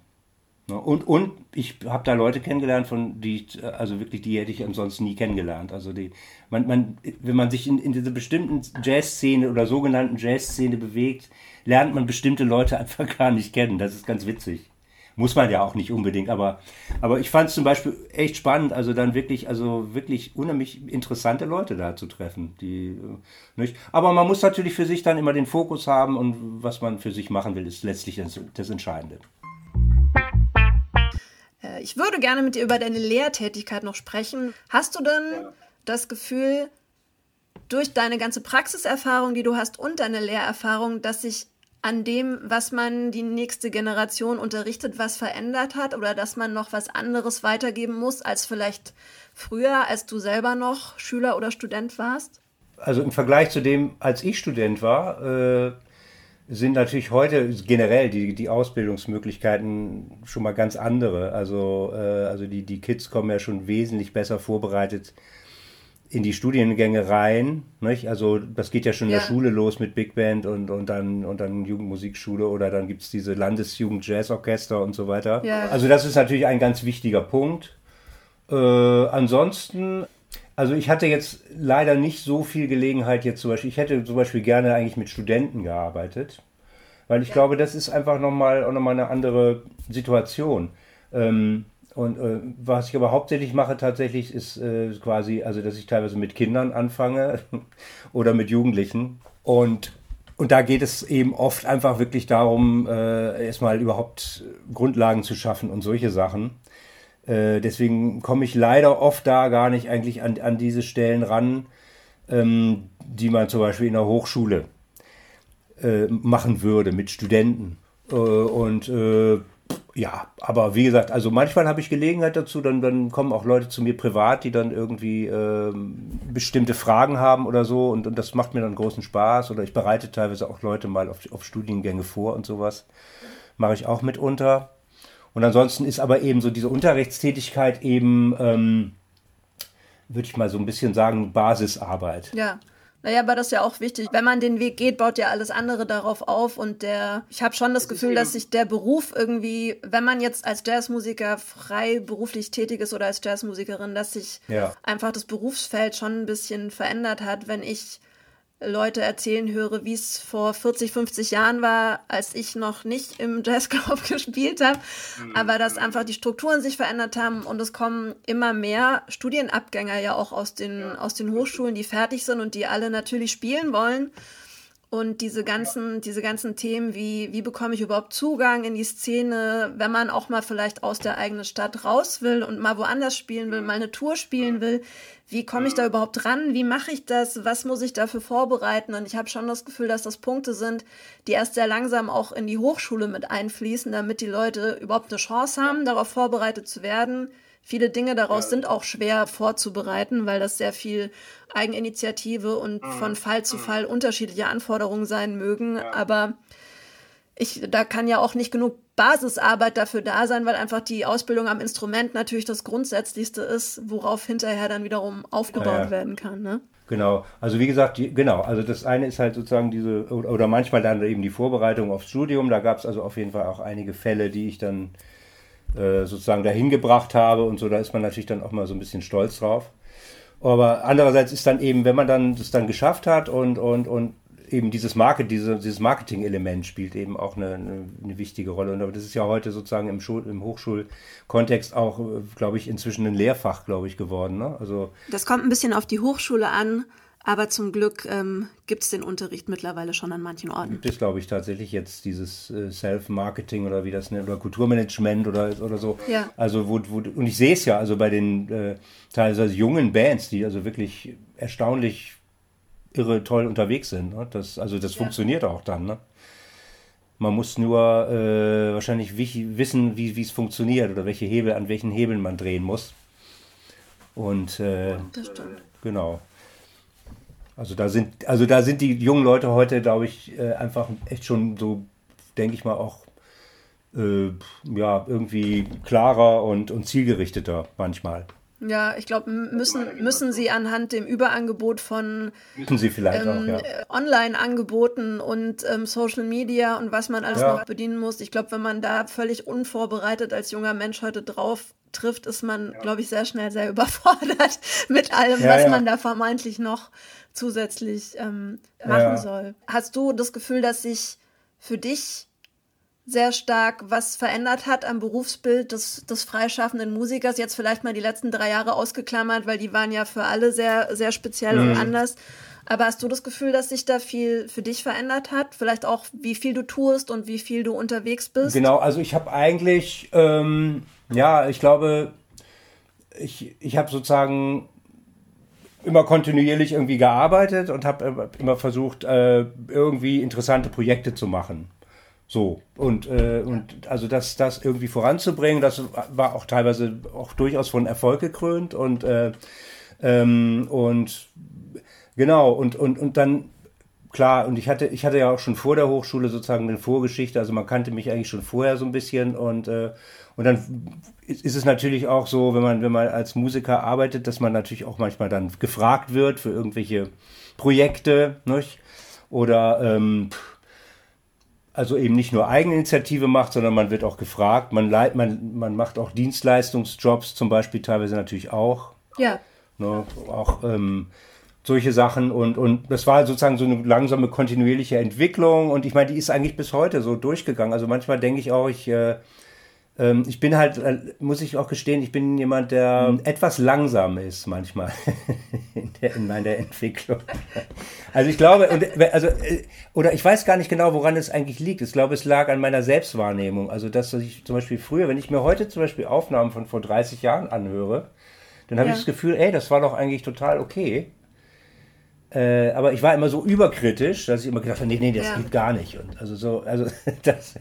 [0.70, 0.80] Ne?
[0.80, 5.04] Und, und ich habe da Leute kennengelernt, von die also wirklich, die hätte ich ansonsten
[5.04, 5.72] nie kennengelernt.
[5.72, 6.11] Also die,
[6.48, 11.28] man, man, wenn man sich in, in dieser bestimmten Jazzszene oder sogenannten Jazzszene bewegt,
[11.64, 13.78] lernt man bestimmte Leute einfach gar nicht kennen.
[13.78, 14.70] Das ist ganz witzig.
[15.16, 16.61] Muss man ja auch nicht unbedingt, aber,
[17.02, 21.44] aber ich fand es zum Beispiel echt spannend, also dann wirklich, also wirklich unheimlich interessante
[21.44, 22.54] Leute da zu treffen.
[22.61, 22.96] Die,
[23.56, 23.76] nicht?
[23.92, 27.12] Aber man muss natürlich für sich dann immer den Fokus haben und was man für
[27.12, 29.18] sich machen will, ist letztlich das, das Entscheidende.
[31.80, 34.54] Ich würde gerne mit dir über deine Lehrtätigkeit noch sprechen.
[34.68, 35.46] Hast du denn
[35.84, 36.68] das Gefühl,
[37.68, 41.46] durch deine ganze Praxiserfahrung, die du hast und deine Lehrerfahrung, dass sich
[41.82, 46.72] an dem, was man die nächste Generation unterrichtet, was verändert hat oder dass man noch
[46.72, 48.92] was anderes weitergeben muss als vielleicht
[49.32, 52.42] früher, als du selber noch Schüler oder Student warst?
[52.76, 55.72] Also im Vergleich zu dem, als ich Student war, äh,
[56.50, 61.32] sind natürlich heute generell die, die Ausbildungsmöglichkeiten schon mal ganz andere.
[61.32, 65.14] Also, äh, also die, die Kids kommen ja schon wesentlich besser vorbereitet
[66.08, 67.62] in die Studiengänge rein.
[67.80, 68.08] Nicht?
[68.08, 71.24] Also das geht ja schon in der Schule los mit Big Band und, und dann
[71.24, 75.42] und dann Jugendmusikschule oder dann gibt es diese Landesjugend-Jazzorchester und so weiter.
[75.44, 75.68] Ja.
[75.68, 77.78] Also das ist natürlich ein ganz wichtiger Punkt.
[78.50, 80.04] Äh, ansonsten
[80.61, 83.70] also ich hatte jetzt leider nicht so viel Gelegenheit jetzt zum Beispiel.
[83.70, 86.42] Ich hätte zum Beispiel gerne eigentlich mit Studenten gearbeitet,
[87.09, 87.33] weil ich ja.
[87.33, 90.68] glaube, das ist einfach nochmal auch nochmal eine andere Situation.
[91.14, 95.87] Ähm, und äh, was ich aber hauptsächlich mache tatsächlich ist äh, quasi, also dass ich
[95.87, 97.38] teilweise mit Kindern anfange
[98.12, 99.23] oder mit Jugendlichen.
[99.42, 99.94] Und,
[100.37, 104.44] und da geht es eben oft einfach wirklich darum, äh, erstmal überhaupt
[104.75, 106.51] Grundlagen zu schaffen und solche Sachen.
[107.30, 111.66] Äh, deswegen komme ich leider oft da gar nicht eigentlich an, an diese Stellen ran,
[112.28, 114.64] ähm, die man zum Beispiel in der Hochschule
[115.80, 117.78] äh, machen würde mit Studenten.
[118.10, 119.38] Äh, und äh,
[119.94, 123.68] ja, aber wie gesagt, also manchmal habe ich Gelegenheit dazu, dann, dann kommen auch Leute
[123.68, 128.34] zu mir privat, die dann irgendwie ähm, bestimmte Fragen haben oder so und, und das
[128.34, 132.02] macht mir dann großen Spaß oder ich bereite teilweise auch Leute mal auf, auf Studiengänge
[132.02, 132.86] vor und sowas.
[133.56, 134.70] Mache ich auch mitunter.
[135.32, 138.92] Und ansonsten ist aber eben so diese Unterrichtstätigkeit eben, ähm,
[140.08, 142.32] würde ich mal so ein bisschen sagen, Basisarbeit.
[142.34, 142.58] Ja.
[143.02, 144.08] Naja, aber das ist ja auch wichtig.
[144.12, 146.58] Wenn man den Weg geht, baut ja alles andere darauf auf.
[146.58, 150.44] Und der, ich habe schon das Gefühl, dass sich der Beruf irgendwie, wenn man jetzt
[150.44, 154.74] als Jazzmusiker frei beruflich tätig ist oder als Jazzmusikerin, dass sich ja.
[154.82, 157.48] einfach das Berufsfeld schon ein bisschen verändert hat.
[157.48, 158.00] Wenn ich
[158.62, 163.42] Leute erzählen höre, wie es vor 40, 50 Jahren war, als ich noch nicht im
[163.46, 164.79] Jazzclub gespielt habe,
[165.18, 165.35] mhm.
[165.35, 170.14] aber dass einfach die Strukturen sich verändert haben und es kommen immer mehr Studienabgänger ja
[170.14, 174.11] auch aus den, aus den Hochschulen, die fertig sind und die alle natürlich spielen wollen.
[174.92, 179.72] Und diese ganzen, diese ganzen Themen wie, wie bekomme ich überhaupt Zugang in die Szene,
[179.76, 183.53] wenn man auch mal vielleicht aus der eigenen Stadt raus will und mal woanders spielen
[183.53, 184.83] will, mal eine Tour spielen will,
[185.29, 186.55] wie komme ich da überhaupt ran?
[186.55, 187.44] Wie mache ich das?
[187.44, 188.94] Was muss ich dafür vorbereiten?
[188.94, 190.85] Und ich habe schon das Gefühl, dass das Punkte sind,
[191.29, 195.18] die erst sehr langsam auch in die Hochschule mit einfließen, damit die Leute überhaupt eine
[195.18, 197.31] Chance haben, darauf vorbereitet zu werden.
[197.62, 198.51] Viele Dinge daraus ja.
[198.51, 201.11] sind auch schwer vorzubereiten, weil das sehr viel
[201.55, 202.92] Eigeninitiative und mhm.
[202.92, 203.61] von Fall zu mhm.
[203.61, 205.77] Fall unterschiedliche Anforderungen sein mögen.
[205.77, 205.94] Ja.
[205.94, 206.35] Aber
[207.37, 211.49] ich, da kann ja auch nicht genug Basisarbeit dafür da sein, weil einfach die Ausbildung
[211.49, 216.42] am Instrument natürlich das Grundsätzlichste ist, worauf hinterher dann wiederum aufgebaut ja, werden kann.
[216.42, 216.61] Ne?
[216.87, 220.83] Genau, also wie gesagt, die, genau, also das eine ist halt sozusagen diese, oder manchmal
[220.83, 223.94] dann eben die Vorbereitung aufs Studium, da gab es also auf jeden Fall auch einige
[223.94, 224.90] Fälle, die ich dann
[225.76, 228.74] äh, sozusagen dahin gebracht habe und so, da ist man natürlich dann auch mal so
[228.74, 229.70] ein bisschen stolz drauf.
[230.40, 234.14] Aber andererseits ist dann eben, wenn man dann das dann geschafft hat und, und, und
[234.48, 238.72] eben dieses Market, diese, dieses Marketing-Element spielt eben auch eine, eine, eine, wichtige Rolle.
[238.72, 242.00] Und das ist ja heute sozusagen im, Schul im Hochschulkontext auch,
[242.37, 244.38] glaube ich, inzwischen ein Lehrfach, glaube ich, geworden.
[244.38, 244.56] Ne?
[244.59, 246.85] Also das kommt ein bisschen auf die Hochschule an.
[247.22, 250.72] Aber zum Glück ähm, gibt es den Unterricht mittlerweile schon an manchen Orten.
[250.72, 255.26] Gibt es, glaube ich, tatsächlich jetzt dieses äh, Self-Marketing oder wie das nennt, oder Kulturmanagement
[255.26, 255.98] oder, oder so.
[256.09, 256.30] Ja.
[256.38, 258.76] Also, wo, wo, und ich sehe es ja, also bei den äh,
[259.12, 262.14] teilweise jungen Bands, die also wirklich erstaunlich
[262.94, 264.14] irre toll unterwegs sind.
[264.14, 264.26] Ne?
[264.30, 264.98] Das, also das ja.
[264.98, 265.85] funktioniert auch dann.
[265.85, 265.98] Ne?
[267.18, 272.22] Man muss nur äh, wahrscheinlich wissen, wie es funktioniert oder welche Hebel, an welchen Hebeln
[272.22, 272.94] man drehen muss.
[274.14, 275.62] Und äh, das stimmt.
[275.83, 276.20] genau.
[277.61, 281.27] Also da sind, also da sind die jungen Leute heute, glaube ich, äh, einfach echt
[281.27, 281.85] schon so,
[282.38, 283.05] denke ich mal, auch
[283.94, 284.31] äh,
[284.64, 288.25] ja, irgendwie klarer und, und zielgerichteter manchmal.
[288.61, 293.46] Ja, ich glaube, müssen, müssen sie anhand dem Überangebot von müssen sie vielleicht ähm, auch,
[293.46, 293.61] ja.
[293.88, 297.57] Online-Angeboten und ähm, Social Media und was man alles ja.
[297.57, 298.20] noch bedienen muss.
[298.20, 302.73] Ich glaube, wenn man da völlig unvorbereitet als junger Mensch heute drauf trifft, ist man,
[302.73, 302.81] ja.
[302.81, 306.90] glaube ich, sehr schnell sehr überfordert mit allem, was man da vermeintlich noch
[307.33, 309.16] zusätzlich ähm, machen ja.
[309.16, 309.55] soll.
[309.66, 311.16] Hast du das Gefühl, dass sich
[311.59, 312.29] für dich
[313.06, 317.38] sehr stark was verändert hat am Berufsbild des, des freischaffenden Musikers?
[317.38, 320.94] Jetzt vielleicht mal die letzten drei Jahre ausgeklammert, weil die waren ja für alle sehr,
[320.94, 321.70] sehr speziell mhm.
[321.70, 322.16] und anders.
[322.66, 325.56] Aber hast du das Gefühl, dass sich da viel für dich verändert hat?
[325.56, 328.54] Vielleicht auch, wie viel du tust und wie viel du unterwegs bist?
[328.54, 332.12] Genau, also ich habe eigentlich, ähm, ja, ich glaube,
[333.18, 334.68] ich, ich habe sozusagen
[335.82, 341.68] immer kontinuierlich irgendwie gearbeitet und habe immer versucht, äh, irgendwie interessante Projekte zu machen.
[342.32, 347.68] So, und, äh, und also das, das irgendwie voranzubringen, das war auch teilweise auch durchaus
[347.68, 349.32] von Erfolg gekrönt und, äh,
[350.00, 351.26] ähm, und
[352.14, 353.46] genau, und, und, und dann
[354.12, 357.40] klar, und ich hatte, ich hatte ja auch schon vor der Hochschule sozusagen eine Vorgeschichte,
[357.40, 359.90] also man kannte mich eigentlich schon vorher so ein bisschen und, äh,
[360.36, 364.38] und dann ist es natürlich auch so, wenn man, wenn man als Musiker arbeitet, dass
[364.38, 367.08] man natürlich auch manchmal dann gefragt wird für irgendwelche
[367.56, 368.78] Projekte, nicht?
[369.30, 370.30] Oder ähm,
[371.72, 374.72] also eben nicht nur Eigeninitiative macht, sondern man wird auch gefragt.
[374.72, 378.92] Man, man, man macht auch Dienstleistungsjobs zum Beispiel teilweise natürlich auch.
[379.18, 379.38] Ja.
[379.78, 381.06] Ne, auch ähm,
[381.62, 386.11] solche Sachen und, und das war sozusagen so eine langsame kontinuierliche Entwicklung und ich meine,
[386.11, 387.72] die ist eigentlich bis heute so durchgegangen.
[387.72, 389.16] Also manchmal denke ich auch, ich, äh,
[390.26, 393.20] ich bin halt, äh, muss ich auch gestehen, ich bin jemand, der mhm.
[393.24, 394.90] etwas langsam ist manchmal
[395.74, 397.18] in, der, in meiner Entwicklung.
[398.14, 401.59] Also ich glaube, und, also, äh, oder ich weiß gar nicht genau, woran es eigentlich
[401.59, 401.83] liegt.
[401.83, 403.70] Ich glaube, es lag an meiner Selbstwahrnehmung.
[403.70, 406.81] Also dass ich zum Beispiel früher, wenn ich mir heute zum Beispiel Aufnahmen von vor
[406.81, 408.09] 30 Jahren anhöre,
[408.68, 408.94] dann habe ja.
[408.94, 411.11] ich das Gefühl, ey, das war doch eigentlich total okay.
[412.31, 415.26] Äh, aber ich war immer so überkritisch, dass ich immer gedacht habe, nee, nee, das
[415.26, 415.37] ja.
[415.37, 415.98] geht gar nicht.
[415.98, 416.87] Und also so, also
[417.22, 417.59] das,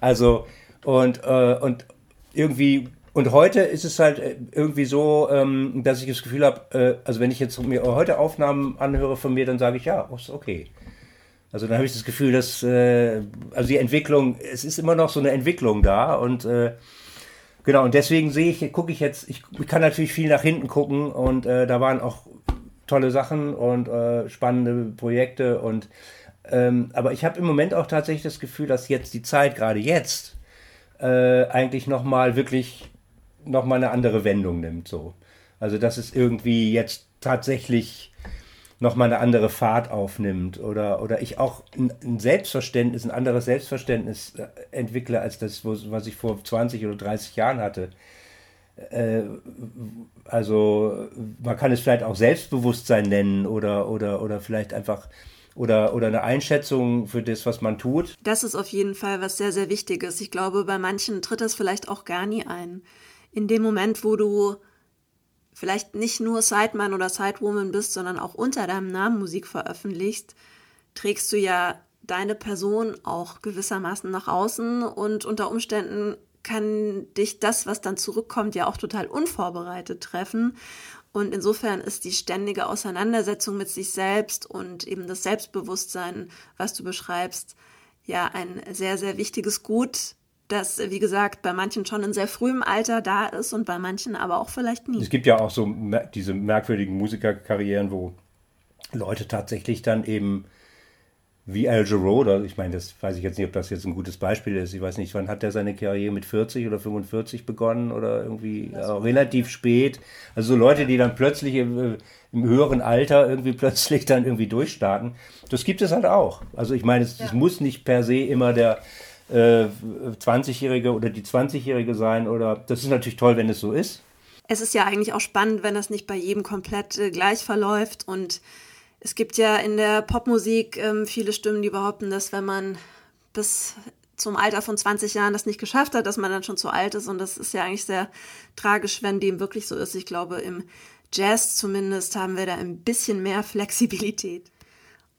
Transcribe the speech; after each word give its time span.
also 0.00 0.46
Und, 0.86 1.22
äh, 1.24 1.58
und 1.60 1.84
irgendwie 2.32 2.88
und 3.16 3.32
heute 3.32 3.60
ist 3.60 3.86
es 3.86 3.98
halt 3.98 4.18
äh, 4.18 4.36
irgendwie 4.52 4.84
so, 4.84 5.30
ähm, 5.30 5.80
dass 5.82 6.02
ich 6.02 6.06
das 6.06 6.22
Gefühl 6.22 6.44
habe, 6.44 6.60
äh, 6.78 7.08
also 7.08 7.18
wenn 7.18 7.30
ich 7.30 7.40
jetzt 7.40 7.58
mir 7.62 7.82
heute 7.82 8.18
Aufnahmen 8.18 8.76
anhöre 8.78 9.16
von 9.16 9.32
mir, 9.32 9.46
dann 9.46 9.58
sage 9.58 9.78
ich, 9.78 9.86
ja, 9.86 10.02
ist 10.14 10.28
okay. 10.28 10.66
Also 11.50 11.66
dann 11.66 11.76
habe 11.76 11.86
ich 11.86 11.94
das 11.94 12.04
Gefühl, 12.04 12.32
dass, 12.32 12.62
äh, 12.62 13.22
also 13.54 13.68
die 13.68 13.78
Entwicklung, 13.78 14.36
es 14.38 14.66
ist 14.66 14.78
immer 14.78 14.94
noch 14.94 15.08
so 15.08 15.18
eine 15.18 15.30
Entwicklung 15.30 15.82
da 15.82 16.12
und 16.12 16.44
äh, 16.44 16.74
genau, 17.64 17.84
und 17.84 17.94
deswegen 17.94 18.30
sehe 18.30 18.50
ich, 18.50 18.70
gucke 18.70 18.92
ich 18.92 19.00
jetzt, 19.00 19.30
ich, 19.30 19.42
ich, 19.58 19.66
kann 19.66 19.80
natürlich 19.80 20.12
viel 20.12 20.28
nach 20.28 20.42
hinten 20.42 20.68
gucken 20.68 21.10
und 21.10 21.46
äh, 21.46 21.66
da 21.66 21.80
waren 21.80 22.02
auch 22.02 22.26
tolle 22.86 23.10
Sachen 23.10 23.54
und 23.54 23.88
äh, 23.88 24.28
spannende 24.28 24.92
Projekte 24.94 25.62
und 25.62 25.88
ähm, 26.44 26.90
aber 26.92 27.12
ich 27.12 27.24
habe 27.24 27.38
im 27.38 27.46
Moment 27.46 27.72
auch 27.72 27.86
tatsächlich 27.86 28.24
das 28.24 28.40
Gefühl, 28.40 28.66
dass 28.66 28.88
jetzt 28.88 29.14
die 29.14 29.22
Zeit, 29.22 29.56
gerade 29.56 29.80
jetzt, 29.80 30.35
äh, 30.98 31.46
eigentlich 31.48 31.86
nochmal 31.86 32.36
wirklich 32.36 32.90
nochmal 33.44 33.78
eine 33.78 33.90
andere 33.90 34.24
Wendung 34.24 34.60
nimmt. 34.60 34.88
So. 34.88 35.14
Also 35.60 35.78
dass 35.78 35.96
es 35.96 36.14
irgendwie 36.14 36.72
jetzt 36.72 37.06
tatsächlich 37.20 38.12
nochmal 38.78 39.06
eine 39.06 39.20
andere 39.20 39.48
Fahrt 39.48 39.90
aufnimmt 39.90 40.60
oder, 40.60 41.02
oder 41.02 41.22
ich 41.22 41.38
auch 41.38 41.62
ein, 41.76 42.18
Selbstverständnis, 42.18 43.04
ein 43.04 43.10
anderes 43.10 43.46
Selbstverständnis 43.46 44.34
äh, 44.36 44.48
entwickle 44.70 45.20
als 45.20 45.38
das, 45.38 45.64
was 45.64 46.06
ich 46.06 46.16
vor 46.16 46.42
20 46.42 46.84
oder 46.84 46.96
30 46.96 47.36
Jahren 47.36 47.60
hatte. 47.60 47.90
Äh, 48.90 49.22
also 50.24 51.08
man 51.42 51.56
kann 51.56 51.72
es 51.72 51.80
vielleicht 51.80 52.02
auch 52.02 52.16
Selbstbewusstsein 52.16 53.04
nennen 53.04 53.46
oder, 53.46 53.88
oder, 53.88 54.20
oder 54.20 54.40
vielleicht 54.40 54.74
einfach 54.74 55.08
oder, 55.56 55.94
oder 55.94 56.06
eine 56.06 56.22
Einschätzung 56.22 57.08
für 57.08 57.22
das, 57.22 57.46
was 57.46 57.60
man 57.60 57.78
tut. 57.78 58.14
Das 58.22 58.44
ist 58.44 58.54
auf 58.54 58.68
jeden 58.68 58.94
Fall 58.94 59.20
was 59.20 59.36
sehr, 59.36 59.52
sehr 59.52 59.68
Wichtiges. 59.68 60.20
Ich 60.20 60.30
glaube, 60.30 60.64
bei 60.64 60.78
manchen 60.78 61.22
tritt 61.22 61.40
das 61.40 61.54
vielleicht 61.54 61.88
auch 61.88 62.04
gar 62.04 62.26
nie 62.26 62.46
ein. 62.46 62.82
In 63.32 63.48
dem 63.48 63.62
Moment, 63.62 64.04
wo 64.04 64.16
du 64.16 64.56
vielleicht 65.54 65.94
nicht 65.94 66.20
nur 66.20 66.42
Sideman 66.42 66.92
oder 66.92 67.08
Sidewoman 67.08 67.72
bist, 67.72 67.94
sondern 67.94 68.18
auch 68.18 68.34
unter 68.34 68.66
deinem 68.66 68.88
Namen 68.92 69.18
Musik 69.18 69.46
veröffentlichst, 69.46 70.34
trägst 70.94 71.32
du 71.32 71.38
ja 71.38 71.80
deine 72.02 72.34
Person 72.34 72.94
auch 73.02 73.40
gewissermaßen 73.42 74.10
nach 74.10 74.28
außen 74.28 74.82
und 74.82 75.24
unter 75.24 75.50
Umständen 75.50 76.16
kann 76.42 77.12
dich 77.14 77.40
das, 77.40 77.66
was 77.66 77.80
dann 77.80 77.96
zurückkommt, 77.96 78.54
ja 78.54 78.68
auch 78.68 78.76
total 78.76 79.06
unvorbereitet 79.06 80.00
treffen. 80.00 80.56
Und 81.16 81.32
insofern 81.32 81.80
ist 81.80 82.04
die 82.04 82.12
ständige 82.12 82.66
Auseinandersetzung 82.66 83.56
mit 83.56 83.70
sich 83.70 83.90
selbst 83.90 84.44
und 84.44 84.86
eben 84.86 85.06
das 85.06 85.22
Selbstbewusstsein, 85.22 86.28
was 86.58 86.74
du 86.74 86.84
beschreibst, 86.84 87.56
ja 88.04 88.30
ein 88.34 88.60
sehr, 88.72 88.98
sehr 88.98 89.16
wichtiges 89.16 89.62
Gut, 89.62 90.14
das, 90.48 90.78
wie 90.78 90.98
gesagt, 90.98 91.40
bei 91.40 91.54
manchen 91.54 91.86
schon 91.86 92.02
in 92.02 92.12
sehr 92.12 92.28
frühem 92.28 92.62
Alter 92.62 93.00
da 93.00 93.28
ist 93.28 93.54
und 93.54 93.64
bei 93.64 93.78
manchen 93.78 94.14
aber 94.14 94.38
auch 94.38 94.50
vielleicht 94.50 94.88
nie. 94.88 95.00
Es 95.00 95.08
gibt 95.08 95.24
ja 95.24 95.40
auch 95.40 95.48
so 95.48 95.74
diese 96.12 96.34
merkwürdigen 96.34 96.98
Musikerkarrieren, 96.98 97.90
wo 97.90 98.12
Leute 98.92 99.26
tatsächlich 99.26 99.80
dann 99.80 100.04
eben 100.04 100.44
wie 101.48 101.68
Al 101.68 101.86
Jarreau, 101.86 102.42
ich 102.42 102.56
meine, 102.56 102.74
das 102.74 102.92
weiß 103.00 103.16
ich 103.16 103.22
jetzt 103.22 103.38
nicht, 103.38 103.46
ob 103.46 103.52
das 103.52 103.70
jetzt 103.70 103.86
ein 103.86 103.94
gutes 103.94 104.16
Beispiel 104.16 104.56
ist. 104.56 104.74
Ich 104.74 104.80
weiß 104.80 104.98
nicht, 104.98 105.14
wann 105.14 105.28
hat 105.28 105.44
er 105.44 105.52
seine 105.52 105.76
Karriere 105.76 106.12
mit 106.12 106.24
40 106.24 106.66
oder 106.66 106.80
45 106.80 107.46
begonnen 107.46 107.92
oder 107.92 108.24
irgendwie 108.24 108.72
relativ 108.74 109.48
spät. 109.48 110.00
Also 110.34 110.54
so 110.54 110.56
Leute, 110.58 110.86
die 110.86 110.96
dann 110.96 111.14
plötzlich 111.14 111.54
im, 111.54 111.98
im, 112.32 112.44
höheren 112.44 112.80
Alter 112.80 113.30
irgendwie 113.30 113.52
plötzlich 113.56 114.06
dann 114.06 114.24
irgendwie 114.24 114.48
durchstarten. 114.48 115.14
Das 115.48 115.62
gibt 115.62 115.82
es 115.82 115.92
halt 115.92 116.04
auch. 116.04 116.42
Also 116.56 116.74
ich 116.74 116.84
meine, 116.84 117.04
es, 117.04 117.20
ja. 117.20 117.26
es 117.26 117.32
muss 117.32 117.60
nicht 117.60 117.84
per 117.84 118.02
se 118.02 118.16
immer 118.16 118.52
der 118.52 118.80
äh, 119.28 119.66
20-Jährige 120.18 120.92
oder 120.92 121.10
die 121.10 121.22
20-Jährige 121.22 121.94
sein 121.94 122.26
oder 122.26 122.56
das 122.66 122.82
ist 122.82 122.90
natürlich 122.90 123.16
toll, 123.16 123.36
wenn 123.36 123.48
es 123.48 123.60
so 123.60 123.70
ist. 123.70 124.02
Es 124.48 124.60
ist 124.60 124.74
ja 124.74 124.84
eigentlich 124.84 125.12
auch 125.12 125.20
spannend, 125.20 125.62
wenn 125.62 125.74
das 125.74 125.90
nicht 125.90 126.08
bei 126.08 126.16
jedem 126.16 126.42
komplett 126.42 126.98
äh, 126.98 127.10
gleich 127.12 127.38
verläuft 127.38 128.08
und 128.08 128.40
es 129.06 129.14
gibt 129.14 129.36
ja 129.36 129.56
in 129.58 129.76
der 129.76 130.02
Popmusik 130.02 130.78
ähm, 130.78 131.06
viele 131.06 131.32
Stimmen, 131.32 131.62
die 131.62 131.70
behaupten, 131.70 132.10
dass 132.10 132.32
wenn 132.32 132.44
man 132.44 132.76
bis 133.32 133.74
zum 134.16 134.36
Alter 134.36 134.62
von 134.62 134.76
20 134.76 135.14
Jahren 135.14 135.32
das 135.32 135.46
nicht 135.46 135.60
geschafft 135.60 135.94
hat, 135.94 136.06
dass 136.06 136.16
man 136.16 136.32
dann 136.32 136.42
schon 136.42 136.56
zu 136.56 136.70
alt 136.70 136.96
ist. 136.96 137.06
Und 137.06 137.18
das 137.18 137.38
ist 137.38 137.54
ja 137.54 137.62
eigentlich 137.62 137.84
sehr 137.84 138.10
tragisch, 138.56 139.04
wenn 139.04 139.20
dem 139.20 139.38
wirklich 139.38 139.68
so 139.68 139.76
ist. 139.76 139.94
Ich 139.94 140.06
glaube, 140.06 140.38
im 140.38 140.64
Jazz 141.12 141.54
zumindest 141.54 142.16
haben 142.16 142.36
wir 142.36 142.46
da 142.46 142.56
ein 142.56 142.78
bisschen 142.78 143.22
mehr 143.22 143.42
Flexibilität. 143.44 144.50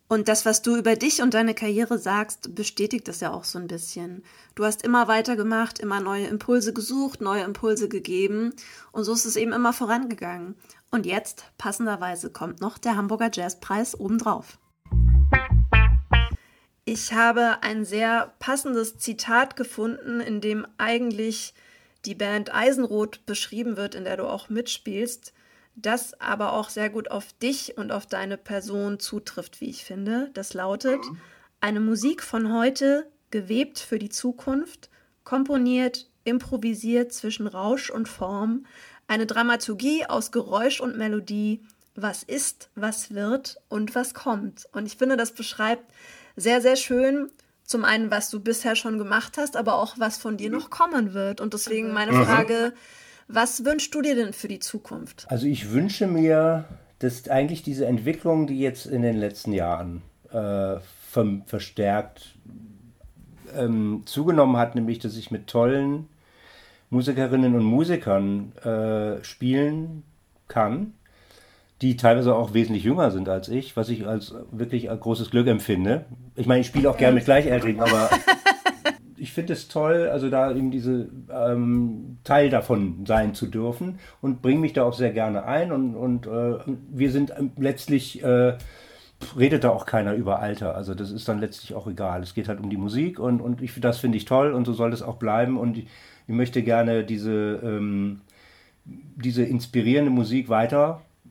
Und 0.10 0.30
das, 0.30 0.46
was 0.46 0.62
du 0.62 0.78
über 0.78 0.96
dich 0.96 1.22
und 1.22 1.34
deine 1.34 1.54
Karriere 1.54 1.98
sagst, 1.98 2.56
bestätigt 2.56 3.10
das 3.10 3.20
ja 3.20 3.34
auch 3.34 3.44
so 3.44 3.60
ein 3.60 3.68
bisschen. 3.68 4.24
Du 4.56 4.64
hast 4.64 4.84
immer 4.84 5.10
weitergemacht, 5.10 5.80
immer 5.80 6.00
neue 6.00 6.28
Impulse 6.28 6.74
gesucht, 6.74 7.20
neue 7.20 7.44
Impulse 7.44 7.90
gegeben 7.90 8.54
und 8.94 9.04
so 9.04 9.12
ist 9.12 9.26
es 9.26 9.36
eben 9.36 9.52
immer 9.52 9.74
vorangegangen. 9.74 10.56
Und 10.92 11.06
jetzt, 11.06 11.44
passenderweise, 11.58 12.30
kommt 12.30 12.62
noch 12.62 12.78
der 12.78 12.96
Hamburger 12.96 13.30
Jazzpreis 13.34 14.00
obendrauf. 14.00 14.58
Ich 16.86 17.12
habe 17.12 17.58
ein 17.62 17.84
sehr 17.84 18.34
passendes 18.40 18.98
Zitat 18.98 19.58
gefunden, 19.58 20.22
in 20.22 20.40
dem 20.40 20.66
eigentlich 20.78 21.54
die 22.06 22.16
Band 22.16 22.54
Eisenrot 22.54 23.26
beschrieben 23.26 23.76
wird, 23.76 23.94
in 23.94 24.06
der 24.06 24.16
du 24.16 24.24
auch 24.26 24.48
mitspielst 24.48 25.34
das 25.78 26.20
aber 26.20 26.54
auch 26.54 26.70
sehr 26.70 26.90
gut 26.90 27.12
auf 27.12 27.34
dich 27.34 27.78
und 27.78 27.92
auf 27.92 28.08
deine 28.08 28.38
Person 28.38 29.00
zutrifft, 29.00 29.62
wie 29.62 29.70
ich 29.70 29.86
finde. 29.86 30.32
Das 30.34 30.54
lautet, 30.54 31.00
eine 31.62 31.80
Musik 31.80 32.24
von 32.24 32.52
heute, 32.52 33.08
gewebt 33.30 33.78
für 33.78 34.00
die 34.00 34.10
Zukunft, 34.10 34.90
komponiert, 35.24 36.10
improvisiert 36.24 37.14
zwischen 37.14 37.46
Rausch 37.46 37.92
und 37.92 38.10
Form, 38.10 38.66
eine 39.08 39.28
Dramaturgie 39.28 40.06
aus 40.08 40.32
Geräusch 40.32 40.82
und 40.82 40.98
Melodie, 40.98 41.62
was 41.96 42.24
ist, 42.24 42.70
was 42.76 43.14
wird 43.14 43.58
und 43.70 43.94
was 43.94 44.14
kommt. 44.14 44.68
Und 44.72 44.88
ich 44.88 44.98
finde, 44.98 45.16
das 45.16 45.32
beschreibt 45.32 45.94
sehr, 46.36 46.62
sehr 46.62 46.76
schön, 46.76 47.30
zum 47.64 47.86
einen, 47.86 48.10
was 48.10 48.30
du 48.30 48.40
bisher 48.40 48.76
schon 48.76 48.98
gemacht 48.98 49.38
hast, 49.38 49.58
aber 49.58 49.76
auch, 49.76 50.00
was 50.00 50.18
von 50.18 50.38
dir 50.38 50.50
noch 50.50 50.70
kommen 50.70 51.14
wird. 51.14 51.42
Und 51.42 51.54
deswegen 51.54 51.94
meine 51.94 52.14
mhm. 52.14 52.22
Was 53.28 53.66
wünschst 53.66 53.94
du 53.94 54.02
dir 54.02 54.16
denn 54.16 54.34
für 54.34 54.48
die 54.48 54.60
Zukunft? 54.60 55.26
Also 55.30 55.48
ich 55.48 55.72
wünsche 55.72 56.08
mir, 56.08 56.66
dass 57.00 57.28
eigentlich 57.28 57.62
diese 57.62 57.86
Entwicklung, 57.86 58.48
die 58.48 58.60
jetzt 58.60 58.86
in 58.86 59.02
den 59.02 59.18
letzten 59.18 59.52
Jahren 59.54 60.02
äh, 60.32 60.78
verstärkt 61.46 62.36
ähm, 63.56 64.04
zugenommen 64.06 64.58
hat, 64.58 64.76
nämlich 64.76 65.00
dass 65.00 65.18
ich 65.18 65.32
mit 65.32 65.48
tollen 65.48 66.08
Musikerinnen 66.90 67.56
und 67.56 67.64
Musikern 67.64 68.54
äh, 68.64 69.24
spielen 69.24 70.04
kann, 70.48 70.94
die 71.82 71.98
teilweise 71.98 72.34
auch 72.36 72.54
wesentlich 72.54 72.84
jünger 72.84 73.12
sind 73.12 73.30
als 73.30 73.50
ich, 73.50 73.76
was 73.76 73.90
ich 73.90 74.08
als 74.08 74.34
wirklich 74.52 74.90
als 74.90 75.02
großes 75.02 75.32
Glück 75.32 75.48
empfinde. 75.48 76.06
Ich 76.36 76.48
meine, 76.48 76.62
ich 76.62 76.68
spiele 76.68 76.90
auch 76.90 76.98
gerne 76.98 77.16
mit 77.16 77.26
Gleichaltrigen, 77.26 77.82
aber 77.82 78.10
ich 79.18 79.34
finde 79.34 79.54
es 79.54 79.68
toll, 79.68 80.10
also 80.10 80.30
da 80.30 80.52
eben 80.52 80.72
diese 80.72 81.10
ähm, 81.32 82.18
Teil 82.24 82.50
davon 82.50 83.06
sein 83.06 83.34
zu 83.34 83.48
dürfen 83.48 84.00
und 84.22 84.42
bringe 84.42 84.60
mich 84.60 84.74
da 84.74 84.84
auch 84.84 84.94
sehr 84.94 85.12
gerne 85.12 85.46
ein 85.46 85.72
und, 85.72 85.96
und 85.96 86.28
äh, 86.28 86.60
wir 86.90 87.12
sind 87.12 87.34
ähm, 87.38 87.52
letztlich 87.58 88.24
äh, 88.24 88.58
redet 89.38 89.64
da 89.64 89.70
auch 89.70 89.86
keiner 89.86 90.14
über 90.14 90.40
Alter. 90.40 90.76
Also 90.76 90.94
das 90.94 91.12
ist 91.12 91.28
dann 91.28 91.40
letztlich 91.40 91.74
auch 91.74 91.88
egal. 91.88 92.22
Es 92.22 92.34
geht 92.34 92.48
halt 92.48 92.60
um 92.60 92.70
die 92.70 92.78
Musik 92.78 93.20
und, 93.20 93.42
und 93.42 93.62
ich, 93.62 93.80
das 93.80 93.98
finde 93.98 94.18
ich 94.18 94.26
toll 94.26 94.54
und 94.54 94.66
so 94.66 94.74
soll 94.74 94.94
es 94.94 95.02
auch 95.02 95.18
bleiben. 95.18 95.58
Und 95.58 95.78
ich, 95.78 95.88
ich 96.28 96.36
möchte 96.36 96.62
gerne 96.62 97.04
diese, 97.04 97.60
ähm, 97.64 98.22
diese 98.86 99.44
inspirierende 99.44 100.12
Musik 100.12 100.50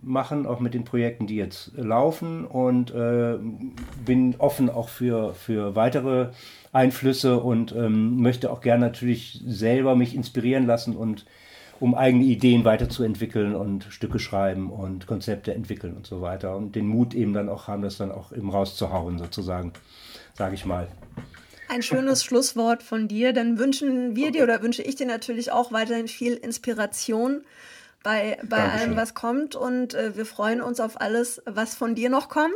weitermachen, 0.06 0.46
auch 0.46 0.60
mit 0.60 0.74
den 0.74 0.84
Projekten, 0.84 1.26
die 1.26 1.36
jetzt 1.36 1.72
laufen 1.76 2.44
und 2.44 2.92
äh, 2.92 3.38
bin 4.04 4.36
offen 4.38 4.70
auch 4.70 4.88
für, 4.88 5.34
für 5.34 5.74
weitere 5.74 6.28
Einflüsse 6.72 7.38
und 7.40 7.74
ähm, 7.74 8.20
möchte 8.20 8.50
auch 8.50 8.60
gerne 8.60 8.86
natürlich 8.86 9.42
selber 9.46 9.96
mich 9.96 10.14
inspirieren 10.14 10.66
lassen 10.66 10.96
und 10.96 11.26
um 11.78 11.94
eigene 11.94 12.24
Ideen 12.24 12.64
weiterzuentwickeln 12.64 13.54
und 13.54 13.84
Stücke 13.90 14.18
schreiben 14.18 14.70
und 14.70 15.06
Konzepte 15.06 15.52
entwickeln 15.52 15.94
und 15.94 16.06
so 16.06 16.22
weiter 16.22 16.56
und 16.56 16.74
den 16.74 16.86
Mut 16.86 17.12
eben 17.12 17.34
dann 17.34 17.50
auch 17.50 17.68
haben, 17.68 17.82
das 17.82 17.98
dann 17.98 18.10
auch 18.10 18.32
eben 18.32 18.50
rauszuhauen 18.50 19.18
sozusagen, 19.18 19.72
sage 20.34 20.54
ich 20.54 20.64
mal. 20.64 20.88
Ein 21.68 21.82
schönes 21.82 22.22
Schlusswort 22.24 22.84
von 22.84 23.08
dir. 23.08 23.32
Dann 23.32 23.58
wünschen 23.58 24.14
wir 24.14 24.30
dir 24.30 24.44
oder 24.44 24.62
wünsche 24.62 24.82
ich 24.82 24.94
dir 24.94 25.06
natürlich 25.06 25.50
auch 25.50 25.72
weiterhin 25.72 26.06
viel 26.06 26.34
Inspiration 26.34 27.42
bei, 28.06 28.38
bei 28.48 28.70
allem, 28.70 28.94
was 28.94 29.14
kommt. 29.14 29.56
Und 29.56 29.94
äh, 29.94 30.16
wir 30.16 30.26
freuen 30.26 30.60
uns 30.60 30.78
auf 30.78 31.00
alles, 31.00 31.42
was 31.44 31.74
von 31.74 31.96
dir 31.96 32.08
noch 32.08 32.28
kommt. 32.28 32.52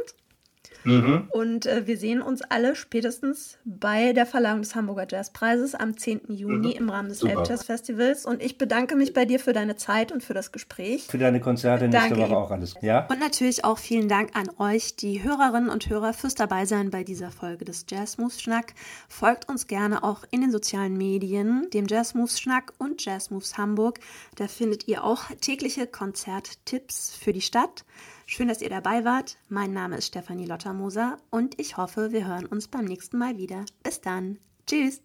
Mhm. 0.84 1.28
Und 1.30 1.66
äh, 1.66 1.86
wir 1.86 1.96
sehen 1.96 2.22
uns 2.22 2.42
alle 2.42 2.74
spätestens 2.74 3.58
bei 3.64 4.12
der 4.12 4.26
Verleihung 4.26 4.62
des 4.62 4.74
Hamburger 4.74 5.06
Jazzpreises 5.08 5.74
am 5.74 5.96
10. 5.96 6.22
Juni 6.28 6.68
mhm. 6.68 6.74
im 6.74 6.90
Rahmen 6.90 7.08
des 7.08 7.22
Elbjazz 7.22 7.64
Festivals. 7.64 8.24
Und 8.24 8.42
ich 8.42 8.58
bedanke 8.58 8.96
mich 8.96 9.12
bei 9.12 9.24
dir 9.24 9.38
für 9.38 9.52
deine 9.52 9.76
Zeit 9.76 10.12
und 10.12 10.22
für 10.22 10.34
das 10.34 10.52
Gespräch. 10.52 11.06
Für 11.08 11.18
deine 11.18 11.40
Konzerte 11.40 11.88
nächste 11.88 12.16
Woche 12.16 12.36
auch 12.36 12.50
alles. 12.50 12.74
Ja? 12.80 13.06
Und 13.06 13.20
natürlich 13.20 13.64
auch 13.64 13.78
vielen 13.78 14.08
Dank 14.08 14.30
an 14.34 14.50
euch, 14.58 14.96
die 14.96 15.22
Hörerinnen 15.22 15.68
und 15.68 15.88
Hörer, 15.88 16.12
fürs 16.12 16.34
Dabeisein 16.34 16.90
bei 16.90 17.04
dieser 17.04 17.30
Folge 17.30 17.64
des 17.64 17.86
Jazz 17.88 18.18
Moves 18.18 18.40
Schnack. 18.40 18.74
Folgt 19.08 19.48
uns 19.48 19.66
gerne 19.66 20.02
auch 20.02 20.24
in 20.30 20.40
den 20.40 20.50
sozialen 20.50 20.96
Medien, 20.96 21.68
dem 21.72 21.86
Jazz 21.86 22.14
Moves 22.14 22.40
Schnack 22.40 22.72
und 22.78 23.04
Jazz 23.04 23.30
Moves 23.30 23.58
Hamburg. 23.58 24.00
Da 24.36 24.48
findet 24.48 24.88
ihr 24.88 25.04
auch 25.04 25.24
tägliche 25.40 25.86
Konzerttipps 25.86 27.14
für 27.14 27.32
die 27.32 27.40
Stadt. 27.40 27.84
Schön, 28.32 28.46
dass 28.46 28.62
ihr 28.62 28.70
dabei 28.70 29.04
wart. 29.04 29.38
Mein 29.48 29.72
Name 29.72 29.96
ist 29.96 30.06
Stefanie 30.06 30.46
Lottermoser 30.46 31.16
und 31.30 31.58
ich 31.58 31.76
hoffe, 31.76 32.12
wir 32.12 32.28
hören 32.28 32.46
uns 32.46 32.68
beim 32.68 32.84
nächsten 32.84 33.18
Mal 33.18 33.38
wieder. 33.38 33.64
Bis 33.82 34.00
dann. 34.00 34.38
Tschüss. 34.68 35.02